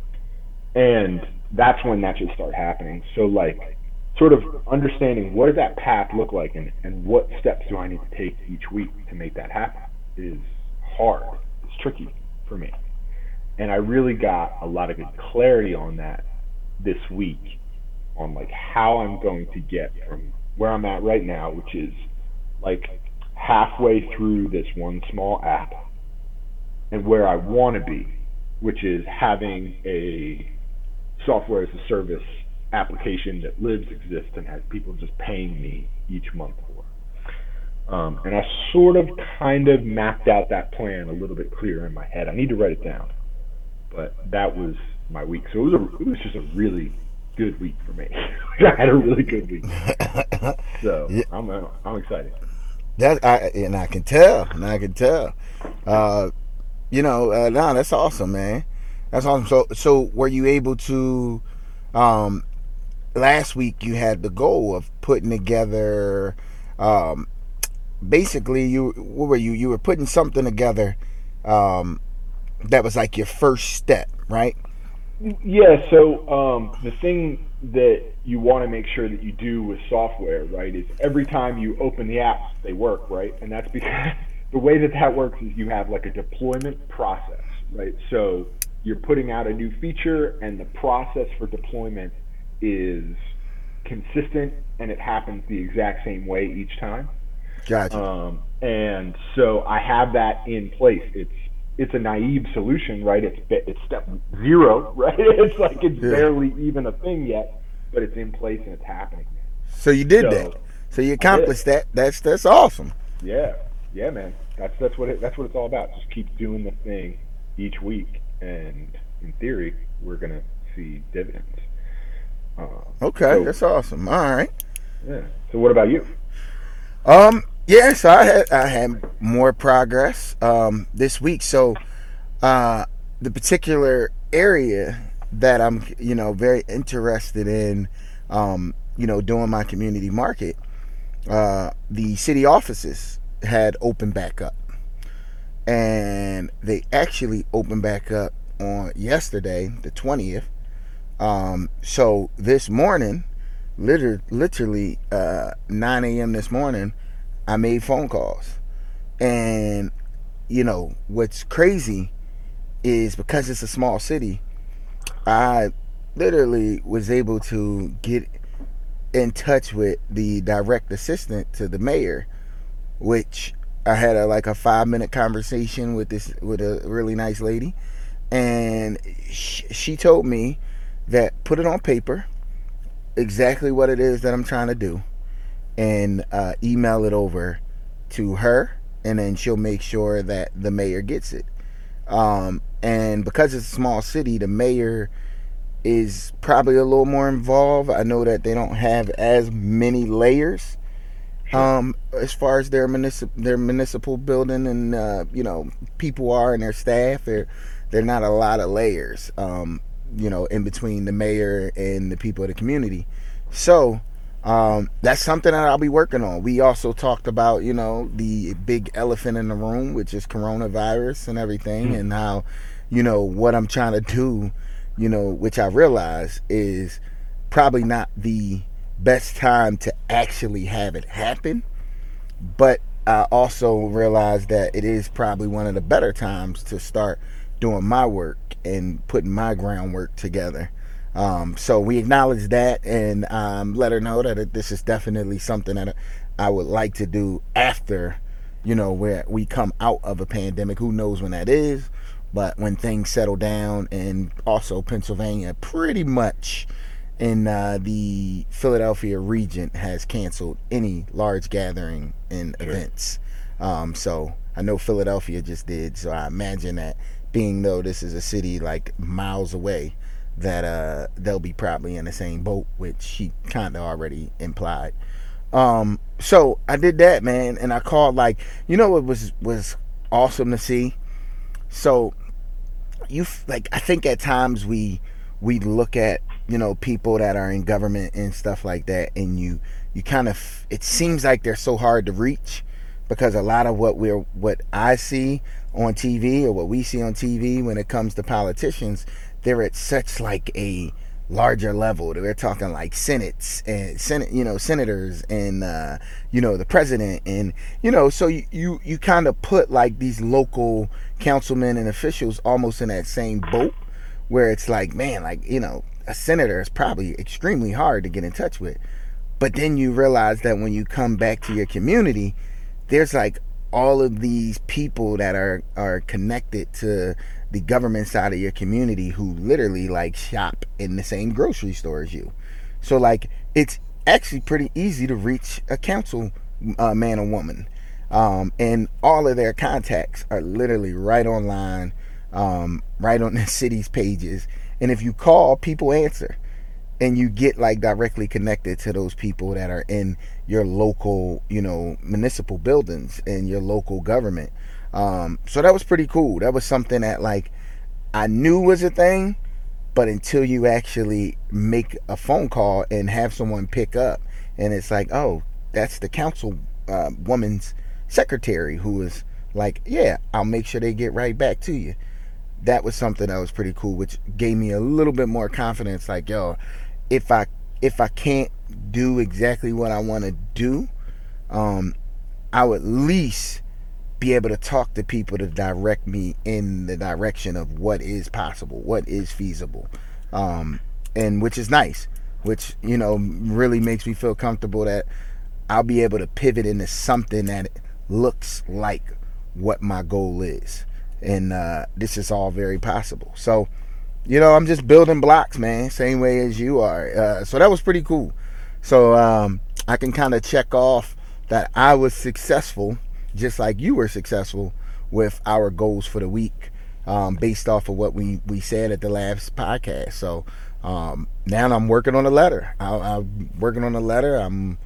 and 0.74 1.20
that's 1.56 1.84
when 1.84 2.00
that 2.02 2.18
should 2.18 2.30
start 2.34 2.54
happening. 2.54 3.02
So 3.14 3.22
like, 3.22 3.58
sort 4.18 4.32
of 4.32 4.40
understanding 4.70 5.34
what 5.34 5.46
does 5.46 5.56
that 5.56 5.76
path 5.76 6.10
look 6.16 6.32
like, 6.32 6.54
and 6.54 6.72
and 6.82 7.04
what 7.04 7.28
steps 7.40 7.62
do 7.68 7.76
I 7.76 7.88
need 7.88 8.00
to 8.10 8.16
take 8.16 8.36
each 8.48 8.70
week 8.72 8.90
to 9.08 9.14
make 9.14 9.34
that 9.34 9.50
happen 9.50 9.82
is 10.16 10.38
hard. 10.96 11.38
It's 11.64 11.72
tricky 11.82 12.08
for 12.48 12.56
me, 12.56 12.70
and 13.58 13.70
I 13.70 13.76
really 13.76 14.14
got 14.14 14.52
a 14.62 14.66
lot 14.66 14.90
of 14.90 14.96
good 14.96 15.06
clarity 15.32 15.74
on 15.74 15.96
that 15.96 16.24
this 16.84 16.98
week 17.10 17.60
on 18.16 18.34
like 18.34 18.50
how 18.50 18.98
I'm 18.98 19.20
going 19.20 19.46
to 19.52 19.60
get 19.60 19.92
from 20.08 20.32
where 20.56 20.70
I'm 20.70 20.84
at 20.84 21.02
right 21.02 21.24
now, 21.24 21.50
which 21.50 21.74
is 21.74 21.92
like 22.62 23.00
halfway 23.34 24.08
through 24.16 24.48
this 24.48 24.66
one 24.76 25.00
small 25.10 25.42
app 25.44 25.72
and 26.92 27.04
where 27.04 27.26
I 27.26 27.36
want 27.36 27.76
to 27.76 27.80
be, 27.80 28.06
which 28.60 28.84
is 28.84 29.04
having 29.20 29.76
a 29.84 30.53
software 31.26 31.62
as 31.62 31.68
a 31.70 31.88
service 31.88 32.22
application 32.72 33.40
that 33.42 33.60
lives, 33.62 33.86
exists, 33.90 34.32
and 34.36 34.46
has 34.46 34.60
people 34.68 34.92
just 34.94 35.16
paying 35.18 35.60
me 35.60 35.88
each 36.08 36.32
month 36.34 36.54
for. 36.66 37.94
Um, 37.94 38.20
and 38.24 38.34
I 38.34 38.42
sort 38.72 38.96
of 38.96 39.08
kind 39.38 39.68
of 39.68 39.82
mapped 39.82 40.26
out 40.26 40.48
that 40.50 40.72
plan 40.72 41.08
a 41.08 41.12
little 41.12 41.36
bit 41.36 41.54
clearer 41.56 41.86
in 41.86 41.92
my 41.92 42.06
head. 42.06 42.28
I 42.28 42.34
need 42.34 42.48
to 42.48 42.56
write 42.56 42.72
it 42.72 42.82
down, 42.82 43.12
but 43.90 44.16
that 44.30 44.56
was 44.56 44.74
my 45.10 45.22
week. 45.24 45.44
So 45.52 45.60
it 45.60 45.62
was 45.62 45.74
a, 45.74 45.96
it 46.02 46.06
was 46.06 46.18
just 46.22 46.34
a 46.34 46.40
really 46.54 46.92
good 47.36 47.60
week 47.60 47.76
for 47.84 47.92
me. 47.92 48.08
I 48.60 48.74
had 48.76 48.88
a 48.88 48.94
really 48.94 49.22
good 49.22 49.50
week. 49.50 49.64
So 50.82 51.08
Yeah. 51.10 51.24
I'm 51.30 51.50
I'm 51.50 51.96
excited. 51.96 52.32
That 52.98 53.24
I 53.24 53.50
and 53.54 53.76
I 53.76 53.86
can 53.86 54.02
tell, 54.02 54.48
and 54.50 54.64
I 54.64 54.78
can 54.78 54.94
tell. 54.94 55.34
Uh, 55.86 56.30
you 56.90 57.02
know, 57.02 57.32
uh, 57.32 57.50
no, 57.50 57.74
that's 57.74 57.92
awesome, 57.92 58.32
man. 58.32 58.64
That's 59.10 59.26
awesome. 59.26 59.46
So, 59.46 59.66
so 59.72 60.10
were 60.14 60.28
you 60.28 60.46
able 60.46 60.76
to? 60.76 61.42
Um, 61.94 62.44
last 63.14 63.54
week 63.54 63.82
you 63.82 63.94
had 63.94 64.22
the 64.22 64.30
goal 64.30 64.74
of 64.74 64.90
putting 65.00 65.30
together. 65.30 66.36
Um, 66.78 67.28
basically, 68.06 68.66
you 68.66 68.90
what 68.96 69.28
were 69.28 69.36
you? 69.36 69.52
You 69.52 69.68
were 69.68 69.78
putting 69.78 70.06
something 70.06 70.44
together. 70.44 70.96
Um, 71.44 72.00
that 72.64 72.82
was 72.82 72.96
like 72.96 73.16
your 73.16 73.26
first 73.26 73.72
step, 73.74 74.10
right? 74.28 74.56
Yeah. 75.42 75.88
So 75.90 76.28
um, 76.28 76.78
the 76.82 76.90
thing 77.00 77.46
that 77.72 78.02
you 78.24 78.40
want 78.40 78.64
to 78.64 78.68
make 78.68 78.86
sure 78.94 79.08
that 79.08 79.22
you 79.22 79.32
do 79.32 79.62
with 79.62 79.78
software, 79.88 80.44
right, 80.44 80.74
is 80.74 80.84
every 81.00 81.24
time 81.24 81.58
you 81.58 81.76
open 81.78 82.08
the 82.08 82.16
apps, 82.16 82.50
they 82.62 82.72
work, 82.72 83.08
right, 83.10 83.34
and 83.40 83.50
that's 83.50 83.70
because 83.70 84.12
the 84.52 84.58
way 84.58 84.78
that 84.78 84.92
that 84.92 85.14
works 85.14 85.40
is 85.42 85.56
you 85.56 85.68
have 85.68 85.88
like 85.88 86.06
a 86.06 86.10
deployment 86.10 86.88
process, 86.88 87.42
right. 87.72 87.94
So 88.10 88.46
you're 88.84 88.96
putting 88.96 89.30
out 89.30 89.46
a 89.46 89.52
new 89.52 89.72
feature, 89.80 90.38
and 90.40 90.58
the 90.60 90.64
process 90.66 91.26
for 91.38 91.46
deployment 91.46 92.12
is 92.60 93.04
consistent, 93.84 94.52
and 94.78 94.90
it 94.90 95.00
happens 95.00 95.42
the 95.48 95.58
exact 95.58 96.04
same 96.04 96.26
way 96.26 96.46
each 96.46 96.78
time. 96.78 97.08
Gotcha. 97.66 98.02
Um, 98.02 98.40
and 98.62 99.14
so 99.34 99.62
I 99.62 99.78
have 99.80 100.12
that 100.14 100.46
in 100.46 100.70
place. 100.70 101.02
It's 101.14 101.30
it's 101.76 101.92
a 101.92 101.98
naive 101.98 102.46
solution, 102.52 103.02
right? 103.04 103.24
It's 103.24 103.38
it's 103.50 103.78
step 103.86 104.08
zero, 104.42 104.92
right? 104.96 105.14
It's 105.18 105.58
like 105.58 105.78
it's 105.82 105.96
Yeah. 106.02 106.10
barely 106.10 106.54
even 106.58 106.86
a 106.86 106.92
thing 106.92 107.26
yet, 107.26 107.60
but 107.92 108.02
it's 108.02 108.16
in 108.16 108.32
place 108.32 108.60
and 108.64 108.74
it's 108.74 108.84
happening. 108.84 109.26
so 109.68 109.90
you 109.90 110.04
did 110.04 110.30
so- 110.30 110.30
that. 110.30 110.60
So 110.90 111.02
you 111.02 111.14
accomplished 111.14 111.64
that. 111.64 111.86
That's 111.92 112.20
that's 112.20 112.46
awesome. 112.46 112.92
Yeah, 113.22 113.54
yeah, 113.92 114.10
man. 114.10 114.32
That's 114.56 114.74
that's 114.78 114.96
what 114.96 115.08
it, 115.08 115.20
that's 115.20 115.36
what 115.36 115.46
it's 115.46 115.54
all 115.56 115.66
about. 115.66 115.90
Just 115.94 116.08
keep 116.14 116.36
doing 116.38 116.62
the 116.64 116.70
thing 116.84 117.18
each 117.58 117.80
week, 117.82 118.20
and 118.40 118.96
in 119.22 119.32
theory, 119.34 119.74
we're 120.00 120.16
gonna 120.16 120.42
see 120.74 121.02
dividends. 121.12 121.58
Uh, 122.58 122.66
okay, 123.02 123.32
so, 123.32 123.44
that's 123.44 123.62
awesome. 123.62 124.08
All 124.08 124.34
right. 124.34 124.50
Yeah. 125.08 125.22
So 125.52 125.58
what 125.58 125.70
about 125.70 125.88
you? 125.88 126.06
Um. 127.04 127.44
Yes, 127.66 128.04
I 128.04 128.24
had 128.24 128.50
I 128.50 128.66
had 128.66 129.02
more 129.20 129.54
progress 129.54 130.36
um, 130.42 130.86
this 130.92 131.18
week. 131.18 131.40
So, 131.40 131.74
uh, 132.42 132.84
the 133.22 133.30
particular 133.30 134.10
area 134.34 135.00
that 135.32 135.62
I'm, 135.62 135.82
you 135.98 136.14
know, 136.14 136.34
very 136.34 136.62
interested 136.68 137.48
in, 137.48 137.88
um, 138.28 138.74
you 138.98 139.06
know, 139.06 139.22
doing 139.22 139.48
my 139.48 139.64
community 139.64 140.10
market, 140.10 140.56
uh, 141.28 141.70
the 141.90 142.16
city 142.16 142.44
offices 142.44 143.18
had 143.42 143.78
opened 143.80 144.12
back 144.12 144.42
up, 144.42 144.54
and 145.66 146.50
they 146.62 146.82
actually 146.92 147.46
opened 147.52 147.82
back 147.82 148.10
up 148.10 148.32
on 148.60 148.92
yesterday, 148.94 149.68
the 149.68 149.90
twentieth. 149.90 150.48
Um, 151.20 151.70
so 151.82 152.30
this 152.36 152.68
morning, 152.68 153.24
literally, 153.78 154.20
literally 154.30 154.98
uh, 155.12 155.52
9 155.68 156.04
a.m. 156.04 156.32
this 156.32 156.50
morning, 156.50 156.92
I 157.46 157.56
made 157.56 157.84
phone 157.84 158.08
calls, 158.08 158.58
and 159.20 159.90
you 160.48 160.64
know 160.64 160.94
what's 161.06 161.44
crazy 161.44 162.10
is 162.82 163.16
because 163.16 163.48
it's 163.48 163.62
a 163.62 163.66
small 163.66 163.98
city, 163.98 164.40
I 165.26 165.70
literally 166.14 166.82
was 166.84 167.10
able 167.10 167.40
to 167.40 167.96
get 168.02 168.28
in 169.12 169.30
touch 169.30 169.72
with 169.72 169.98
the 170.10 170.40
direct 170.42 170.92
assistant 170.92 171.52
to 171.54 171.68
the 171.68 171.78
mayor, 171.78 172.26
which 172.98 173.54
I 173.86 173.94
had 173.94 174.16
a 174.16 174.26
like 174.26 174.46
a 174.46 174.54
five 174.54 174.88
minute 174.88 175.12
conversation 175.12 175.94
with 175.94 176.08
this 176.08 176.32
with 176.40 176.60
a 176.60 176.80
really 176.84 177.14
nice 177.14 177.40
lady, 177.40 177.74
and 178.30 178.98
she, 179.30 179.66
she 179.68 179.96
told 179.96 180.24
me 180.24 180.58
that 181.06 181.44
put 181.44 181.58
it 181.58 181.66
on 181.66 181.80
paper, 181.80 182.26
exactly 183.14 183.70
what 183.70 183.90
it 183.90 184.00
is 184.00 184.22
that 184.22 184.32
I'm 184.32 184.44
trying 184.44 184.68
to 184.68 184.74
do, 184.74 185.02
and 185.76 186.24
uh, 186.32 186.54
email 186.62 187.04
it 187.04 187.12
over 187.12 187.60
to 188.10 188.36
her, 188.36 188.80
and 189.04 189.18
then 189.18 189.34
she'll 189.34 189.56
make 189.56 189.82
sure 189.82 190.22
that 190.22 190.50
the 190.54 190.70
mayor 190.70 191.02
gets 191.02 191.34
it. 191.34 191.44
Um, 192.08 192.62
and 192.82 193.22
because 193.24 193.52
it's 193.52 193.70
a 193.70 193.74
small 193.74 194.00
city, 194.00 194.38
the 194.38 194.48
mayor 194.48 195.10
is 195.82 196.32
probably 196.40 196.76
a 196.76 196.84
little 196.84 197.04
more 197.04 197.28
involved. 197.28 197.90
I 197.90 198.02
know 198.02 198.24
that 198.24 198.44
they 198.44 198.54
don't 198.54 198.76
have 198.76 199.10
as 199.10 199.50
many 199.50 200.06
layers 200.06 200.78
um, 201.52 201.94
as 202.12 202.32
far 202.32 202.58
as 202.58 202.70
their 202.70 202.88
municipal 202.88 203.42
their 203.42 203.56
municipal 203.56 204.16
building 204.16 204.66
and 204.66 204.94
uh, 204.94 205.24
you 205.32 205.42
know 205.42 205.70
people 205.98 206.32
are 206.32 206.54
and 206.54 206.62
their 206.62 206.72
staff. 206.72 207.24
They're 207.24 207.48
they're 207.90 208.02
not 208.02 208.22
a 208.22 208.30
lot 208.30 208.60
of 208.60 208.70
layers. 208.70 209.30
Um, 209.36 209.80
you 210.16 210.30
know, 210.30 210.46
in 210.46 210.62
between 210.64 211.04
the 211.04 211.12
mayor 211.12 211.72
and 211.76 212.10
the 212.10 212.16
people 212.16 212.44
of 212.44 212.48
the 212.48 212.54
community. 212.54 213.06
So 213.50 214.00
um, 214.44 214.90
that's 215.00 215.22
something 215.22 215.52
that 215.52 215.66
I'll 215.66 215.78
be 215.78 215.88
working 215.88 216.22
on. 216.22 216.42
We 216.42 216.60
also 216.60 216.92
talked 216.92 217.26
about, 217.26 217.62
you 217.62 217.72
know, 217.72 218.10
the 218.14 218.54
big 218.54 218.90
elephant 218.94 219.38
in 219.38 219.48
the 219.48 219.54
room, 219.54 219.94
which 219.94 220.12
is 220.12 220.26
coronavirus 220.26 221.28
and 221.28 221.38
everything, 221.38 221.86
mm-hmm. 221.86 221.94
and 221.94 222.12
how, 222.12 222.44
you 222.90 223.02
know, 223.02 223.22
what 223.22 223.54
I'm 223.54 223.66
trying 223.66 223.92
to 223.92 224.00
do, 224.00 224.52
you 224.98 225.08
know, 225.08 225.30
which 225.30 225.58
I 225.58 225.66
realize 225.66 226.42
is 226.48 227.00
probably 227.48 227.84
not 227.84 228.10
the 228.16 228.62
best 229.04 229.36
time 229.36 229.76
to 229.76 229.94
actually 230.08 230.64
have 230.64 230.96
it 230.96 231.04
happen. 231.04 231.62
But 232.56 232.80
I 233.06 233.26
also 233.30 233.86
realize 233.86 234.46
that 234.46 234.74
it 234.74 234.84
is 234.84 235.08
probably 235.08 235.46
one 235.46 235.66
of 235.66 235.74
the 235.74 235.80
better 235.82 236.12
times 236.12 236.62
to 236.64 236.80
start 236.80 237.20
doing 237.60 237.84
my 237.84 238.06
work 238.06 238.38
and 238.64 239.06
putting 239.06 239.30
my 239.30 239.54
groundwork 239.54 240.16
together. 240.16 240.70
Um, 241.14 241.56
so 241.56 241.78
we 241.78 241.98
acknowledge 241.98 242.48
that 242.48 242.84
and 242.84 243.26
um, 243.30 243.74
let 243.74 243.92
her 243.92 244.00
know 244.00 244.22
that 244.22 244.52
this 244.52 244.72
is 244.72 244.82
definitely 244.82 245.38
something 245.38 245.76
that 245.76 245.94
I 246.38 246.48
would 246.48 246.66
like 246.66 246.94
to 246.94 247.06
do 247.06 247.42
after, 247.54 248.16
you 248.64 248.74
know, 248.74 248.92
where 248.92 249.24
we 249.28 249.46
come 249.46 249.72
out 249.80 250.00
of 250.02 250.20
a 250.20 250.26
pandemic. 250.26 250.78
Who 250.78 250.90
knows 250.90 251.22
when 251.22 251.30
that 251.30 251.48
is? 251.48 251.88
But 252.32 252.58
when 252.58 252.74
things 252.74 253.10
settle 253.10 253.36
down, 253.36 253.86
and 253.92 254.32
also 254.44 254.82
Pennsylvania 254.82 255.54
pretty 255.54 256.02
much 256.02 256.66
in 257.18 257.46
uh, 257.46 257.78
the 257.80 258.46
Philadelphia 258.50 259.18
region 259.18 259.70
has 259.74 260.04
canceled 260.04 260.58
any 260.70 261.06
large 261.12 261.48
gathering 261.50 262.12
and 262.30 262.56
sure. 262.60 262.70
events. 262.70 263.18
Um, 263.60 263.94
so 263.94 264.34
I 264.56 264.62
know 264.62 264.78
Philadelphia 264.78 265.42
just 265.42 265.66
did. 265.66 265.96
So 265.96 266.10
I 266.10 266.26
imagine 266.26 266.76
that 266.76 266.96
being 267.32 267.62
though 267.62 267.82
this 267.82 268.02
is 268.02 268.14
a 268.14 268.20
city 268.20 268.58
like 268.58 268.98
miles 268.98 269.54
away, 269.54 269.94
that 270.38 270.64
uh, 270.64 271.06
they'll 271.16 271.38
be 271.38 271.52
probably 271.52 271.96
in 271.96 272.04
the 272.04 272.12
same 272.12 272.42
boat, 272.42 272.66
which 272.76 273.00
she 273.00 273.32
kind 273.44 273.76
of 273.76 273.82
already 273.82 274.30
implied. 274.38 274.94
Um, 275.52 276.00
so 276.18 276.58
I 276.68 276.76
did 276.76 276.98
that, 276.98 277.22
man, 277.22 277.58
and 277.58 277.72
I 277.72 277.78
called 277.78 278.16
like 278.16 278.40
you 278.66 278.76
know 278.76 278.96
it 278.96 279.04
was 279.04 279.32
was 279.40 279.76
awesome 280.10 280.50
to 280.50 280.58
see. 280.58 280.94
So 281.68 282.14
you 283.08 283.26
like 283.46 283.68
I 283.72 283.78
think 283.78 284.04
at 284.06 284.18
times 284.18 284.66
we 284.66 285.00
we 285.40 285.60
look 285.60 285.96
at 285.96 286.20
you 286.48 286.58
know 286.58 286.74
people 286.74 287.18
that 287.18 287.36
are 287.36 287.50
in 287.50 287.62
government 287.62 288.14
and 288.14 288.34
stuff 288.34 288.64
like 288.64 288.86
that, 288.86 289.10
and 289.16 289.38
you 289.38 289.60
you 289.92 290.02
kind 290.02 290.28
of 290.28 290.66
it 290.70 290.82
seems 290.82 291.24
like 291.24 291.42
they're 291.42 291.56
so 291.56 291.76
hard 291.76 292.06
to 292.06 292.12
reach 292.12 292.64
because 293.08 293.34
a 293.34 293.42
lot 293.42 293.66
of 293.66 293.76
what 293.76 293.96
we're 293.96 294.18
what 294.34 294.60
I 294.72 294.96
see 294.96 295.42
on 295.74 295.94
TV 295.94 296.44
or 296.44 296.52
what 296.52 296.68
we 296.68 296.82
see 296.82 297.02
on 297.02 297.14
TV 297.14 297.64
when 297.64 297.76
it 297.78 297.88
comes 297.88 298.14
to 298.14 298.22
politicians 298.22 299.04
they're 299.44 299.62
at 299.62 299.76
such 299.76 300.18
like 300.18 300.50
a 300.56 300.92
larger 301.30 301.72
level. 301.72 302.12
They're 302.12 302.34
talking 302.34 302.72
like 302.72 302.94
senates 302.94 303.62
and 303.66 304.00
senate, 304.00 304.32
you 304.32 304.44
know, 304.44 304.58
senators 304.58 305.22
and 305.22 305.62
uh, 305.62 305.98
you 306.32 306.40
know 306.40 306.56
the 306.56 306.66
president 306.66 307.22
and 307.24 307.52
you 307.82 307.90
know, 307.90 308.10
so 308.10 308.26
you 308.26 308.44
you, 308.50 308.80
you 308.84 308.98
kind 308.98 309.26
of 309.28 309.40
put 309.40 309.70
like 309.70 309.98
these 309.98 310.20
local 310.20 310.90
councilmen 311.20 311.76
and 311.76 311.88
officials 311.88 312.40
almost 312.40 312.82
in 312.82 312.88
that 312.88 313.06
same 313.06 313.38
boat 313.38 313.74
where 314.28 314.50
it's 314.50 314.68
like, 314.68 314.94
man, 314.94 315.22
like 315.22 315.46
you 315.48 315.60
know, 315.60 315.84
a 316.06 316.14
senator 316.14 316.60
is 316.60 316.68
probably 316.68 317.14
extremely 317.14 317.72
hard 317.72 318.04
to 318.04 318.10
get 318.10 318.24
in 318.24 318.32
touch 318.32 318.60
with. 318.60 318.78
But 319.38 319.54
then 319.54 319.76
you 319.76 319.92
realize 319.92 320.42
that 320.42 320.58
when 320.58 320.72
you 320.72 320.84
come 320.84 321.16
back 321.16 321.42
to 321.42 321.54
your 321.54 321.66
community, 321.66 322.34
there's 322.88 323.14
like 323.14 323.38
all 323.72 324.00
of 324.00 324.20
these 324.20 324.58
people 324.66 325.16
that 325.16 325.34
are 325.34 325.62
are 325.76 326.00
connected 326.00 326.72
to 326.74 327.16
the 327.50 327.60
government 327.60 328.06
side 328.06 328.32
of 328.32 328.38
your 328.38 328.52
community 328.52 329.08
who 329.08 329.34
literally 329.34 329.88
like 329.88 330.14
shop 330.16 330.64
in 330.78 330.96
the 330.96 331.02
same 331.02 331.32
grocery 331.32 331.72
store 331.72 332.02
as 332.02 332.14
you. 332.14 332.32
So 332.80 332.96
like 332.96 333.28
it's 333.54 333.80
actually 334.06 334.40
pretty 334.40 334.70
easy 334.74 335.06
to 335.06 335.16
reach 335.16 335.60
a 335.68 335.76
council 335.76 336.30
uh, 336.78 336.94
man 336.94 337.18
or 337.18 337.26
woman. 337.26 337.68
Um, 338.10 338.52
and 338.58 338.88
all 339.02 339.26
of 339.26 339.36
their 339.36 339.52
contacts 339.52 340.24
are 340.30 340.40
literally 340.40 340.92
right 340.92 341.26
online, 341.26 341.92
um, 342.32 342.82
right 343.00 343.20
on 343.20 343.34
the 343.34 343.46
city's 343.46 343.88
pages. 343.88 344.46
And 344.80 344.90
if 344.90 345.02
you 345.02 345.12
call, 345.12 345.56
people 345.56 345.92
answer. 345.92 346.36
And 347.00 347.18
you 347.18 347.28
get 347.28 347.58
like 347.58 347.80
directly 347.80 348.28
connected 348.28 348.78
to 348.80 348.92
those 348.92 349.14
people 349.14 349.54
that 349.54 349.68
are 349.68 349.84
in 349.88 350.16
your 350.46 350.64
local, 350.64 351.42
you 351.48 351.60
know, 351.60 351.96
municipal 352.02 352.56
buildings 352.56 353.20
and 353.26 353.48
your 353.48 353.60
local 353.60 354.00
government. 354.00 354.52
Um, 354.92 355.40
so 355.46 355.60
that 355.60 355.72
was 355.72 355.82
pretty 355.82 356.06
cool. 356.06 356.38
That 356.38 356.54
was 356.54 356.64
something 356.64 357.00
that 357.00 357.20
like 357.20 357.50
I 358.14 358.28
knew 358.28 358.60
was 358.60 358.84
a 358.84 358.90
thing, 358.90 359.34
but 359.94 360.08
until 360.08 360.44
you 360.44 360.66
actually 360.66 361.36
make 361.50 361.98
a 362.08 362.16
phone 362.16 362.48
call 362.48 362.86
and 362.90 363.10
have 363.10 363.34
someone 363.34 363.66
pick 363.66 363.96
up, 363.96 364.20
and 364.56 364.72
it's 364.72 364.92
like, 364.92 365.12
oh, 365.12 365.42
that's 365.72 365.98
the 365.98 366.08
council 366.08 366.56
uh, 366.88 367.10
woman's 367.24 367.74
secretary 368.06 368.76
who 368.76 369.02
is 369.02 369.24
like, 369.52 369.80
yeah, 369.84 370.18
I'll 370.32 370.44
make 370.44 370.66
sure 370.66 370.80
they 370.80 370.94
get 370.94 371.12
right 371.12 371.36
back 371.36 371.60
to 371.62 371.72
you. 371.72 371.96
That 372.64 372.84
was 372.84 372.94
something 372.94 373.28
that 373.28 373.38
was 373.38 373.50
pretty 373.50 373.72
cool, 373.74 373.94
which 373.94 374.18
gave 374.36 374.56
me 374.56 374.72
a 374.72 374.80
little 374.80 375.12
bit 375.12 375.28
more 375.28 375.48
confidence. 375.48 376.08
Like, 376.08 376.28
yo, 376.28 376.56
if 377.10 377.30
I 377.30 377.46
if 377.82 378.00
I 378.00 378.08
can't 378.08 378.50
do 378.90 379.18
exactly 379.18 379.72
what 379.72 379.90
I 379.90 379.98
want 379.98 380.24
to 380.24 380.32
do, 380.54 380.88
um, 381.50 381.94
I 382.52 382.64
would 382.64 382.82
at 382.82 382.86
least 382.86 383.62
be 384.20 384.32
able 384.32 384.48
to 384.48 384.56
talk 384.56 384.94
to 384.94 385.04
people 385.04 385.36
to 385.36 385.46
direct 385.46 386.06
me 386.06 386.34
in 386.44 386.86
the 386.86 386.96
direction 386.96 387.56
of 387.56 387.78
what 387.78 388.00
is 388.00 388.28
possible, 388.28 388.80
what 388.80 389.06
is 389.06 389.30
feasible, 389.30 389.86
um, 390.32 390.80
and 391.14 391.42
which 391.42 391.58
is 391.58 391.68
nice, 391.68 392.08
which 392.42 392.74
you 392.82 392.96
know 392.96 393.16
really 393.16 393.80
makes 393.80 394.06
me 394.06 394.14
feel 394.14 394.34
comfortable 394.34 394.84
that 394.84 395.04
I'll 395.68 395.82
be 395.82 396.02
able 396.02 396.18
to 396.18 396.26
pivot 396.26 396.64
into 396.64 396.86
something 396.86 397.46
that 397.46 397.68
looks 398.08 398.62
like 398.68 399.14
what 399.54 399.82
my 399.82 400.02
goal 400.02 400.42
is, 400.42 400.86
and 401.24 401.52
uh, 401.52 401.86
this 401.96 402.16
is 402.16 402.30
all 402.30 402.50
very 402.50 402.78
possible. 402.78 403.32
So, 403.34 403.68
you 404.26 404.38
know, 404.38 404.54
I'm 404.54 404.66
just 404.66 404.86
building 404.86 405.20
blocks, 405.20 405.58
man, 405.58 405.90
same 405.90 406.20
way 406.20 406.40
as 406.40 406.60
you 406.60 406.80
are. 406.80 407.08
Uh, 407.08 407.44
so 407.44 407.58
that 407.58 407.70
was 407.70 407.80
pretty 407.80 408.02
cool. 408.02 408.32
So 408.82 409.14
um, 409.14 409.60
I 409.88 409.96
can 409.96 410.12
kind 410.12 410.34
of 410.34 410.42
check 410.42 410.74
off 410.74 411.16
that 411.48 411.70
I 411.74 411.94
was 411.94 412.14
successful 412.14 412.98
just 413.34 413.58
like 413.58 413.80
you 413.80 413.94
were 413.94 414.08
successful 414.08 414.72
with 415.10 415.40
our 415.46 415.70
goals 415.70 416.06
for 416.06 416.20
the 416.20 416.28
week 416.28 416.70
um, 417.06 417.36
based 417.36 417.68
off 417.68 417.88
of 417.88 417.96
what 417.96 418.14
we, 418.14 418.40
we 418.46 418.60
said 418.60 418.92
at 418.92 419.00
the 419.00 419.08
last 419.08 419.56
podcast. 419.56 420.12
So 420.12 420.44
Um, 420.84 421.28
now 421.46 421.64
I'm 421.74 421.88
working 421.88 422.14
on 422.14 422.26
a 422.26 422.30
letter. 422.30 422.76
I, 422.78 423.16
I'm 423.16 423.48
working 423.58 423.84
on 423.84 423.94
a 423.94 424.00
letter. 424.00 424.36
I'm 424.36 424.76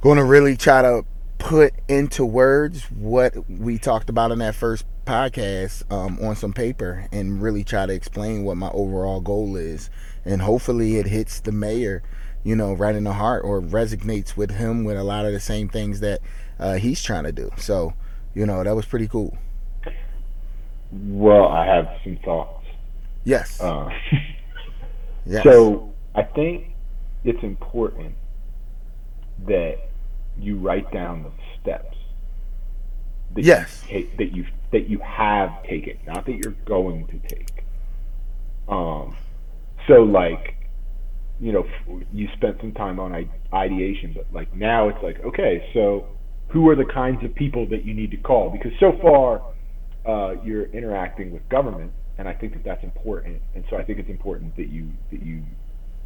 going 0.00 0.16
to 0.16 0.24
really 0.24 0.56
try 0.56 0.80
to 0.80 1.04
put 1.36 1.74
into 1.86 2.24
words 2.24 2.84
what 2.90 3.34
we 3.46 3.76
talked 3.76 4.08
about 4.08 4.32
in 4.32 4.38
that 4.38 4.54
first 4.54 4.86
podcast 5.04 5.90
um, 5.92 6.18
on 6.20 6.36
some 6.36 6.52
paper 6.52 7.06
and 7.12 7.42
really 7.42 7.64
try 7.64 7.86
to 7.86 7.92
explain 7.92 8.44
what 8.44 8.56
my 8.56 8.70
overall 8.70 9.20
goal 9.20 9.56
is. 9.56 9.90
And 10.24 10.42
hopefully 10.42 10.96
it 10.96 11.06
hits 11.06 11.40
the 11.40 11.52
mayor, 11.52 12.02
you 12.44 12.56
know, 12.56 12.72
right 12.72 12.94
in 12.94 13.04
the 13.04 13.12
heart 13.12 13.44
or 13.44 13.60
resonates 13.60 14.36
with 14.36 14.52
him 14.52 14.84
with 14.84 14.96
a 14.96 15.04
lot 15.04 15.24
of 15.24 15.32
the 15.32 15.40
same 15.40 15.68
things 15.68 16.00
that 16.00 16.20
uh, 16.58 16.74
he's 16.74 17.02
trying 17.02 17.24
to 17.24 17.32
do. 17.32 17.50
So, 17.56 17.94
you 18.34 18.46
know, 18.46 18.62
that 18.62 18.74
was 18.74 18.86
pretty 18.86 19.08
cool. 19.08 19.36
Well, 20.92 21.48
I 21.48 21.66
have 21.66 21.88
some 22.04 22.18
thoughts. 22.24 22.64
Yes. 23.24 23.60
Uh, 23.60 23.90
yes. 25.26 25.42
So 25.42 25.92
I 26.14 26.22
think 26.22 26.74
it's 27.24 27.42
important 27.42 28.14
that 29.46 29.78
you 30.38 30.56
write 30.56 30.90
down 30.92 31.22
the 31.22 31.30
steps 31.60 31.96
that 33.34 33.44
yes 33.44 33.82
you 33.88 33.94
take, 33.94 34.16
that 34.18 34.36
you 34.36 34.46
that 34.72 34.88
you 34.88 34.98
have 35.00 35.62
taken, 35.64 35.98
not 36.06 36.26
that 36.26 36.32
you're 36.32 36.56
going 36.64 37.06
to 37.08 37.18
take. 37.28 37.64
Um, 38.68 39.16
so 39.86 40.02
like, 40.02 40.56
you 41.40 41.52
know, 41.52 41.66
you 42.12 42.28
spent 42.36 42.58
some 42.60 42.72
time 42.72 43.00
on 43.00 43.28
ideation, 43.52 44.12
but 44.14 44.26
like 44.32 44.54
now 44.54 44.88
it's 44.88 45.02
like, 45.02 45.20
okay, 45.24 45.68
so 45.74 46.06
who 46.48 46.68
are 46.68 46.76
the 46.76 46.84
kinds 46.84 47.24
of 47.24 47.34
people 47.34 47.66
that 47.68 47.84
you 47.84 47.94
need 47.94 48.10
to 48.12 48.16
call? 48.16 48.50
Because 48.50 48.72
so 48.78 48.92
far, 49.00 49.42
uh, 50.06 50.40
you're 50.42 50.66
interacting 50.66 51.32
with 51.32 51.48
government, 51.48 51.92
and 52.18 52.28
I 52.28 52.34
think 52.34 52.52
that 52.54 52.64
that's 52.64 52.82
important. 52.84 53.40
And 53.54 53.64
so 53.70 53.76
I 53.76 53.84
think 53.84 53.98
it's 53.98 54.10
important 54.10 54.56
that 54.56 54.68
you 54.68 54.90
that 55.10 55.22
you 55.22 55.42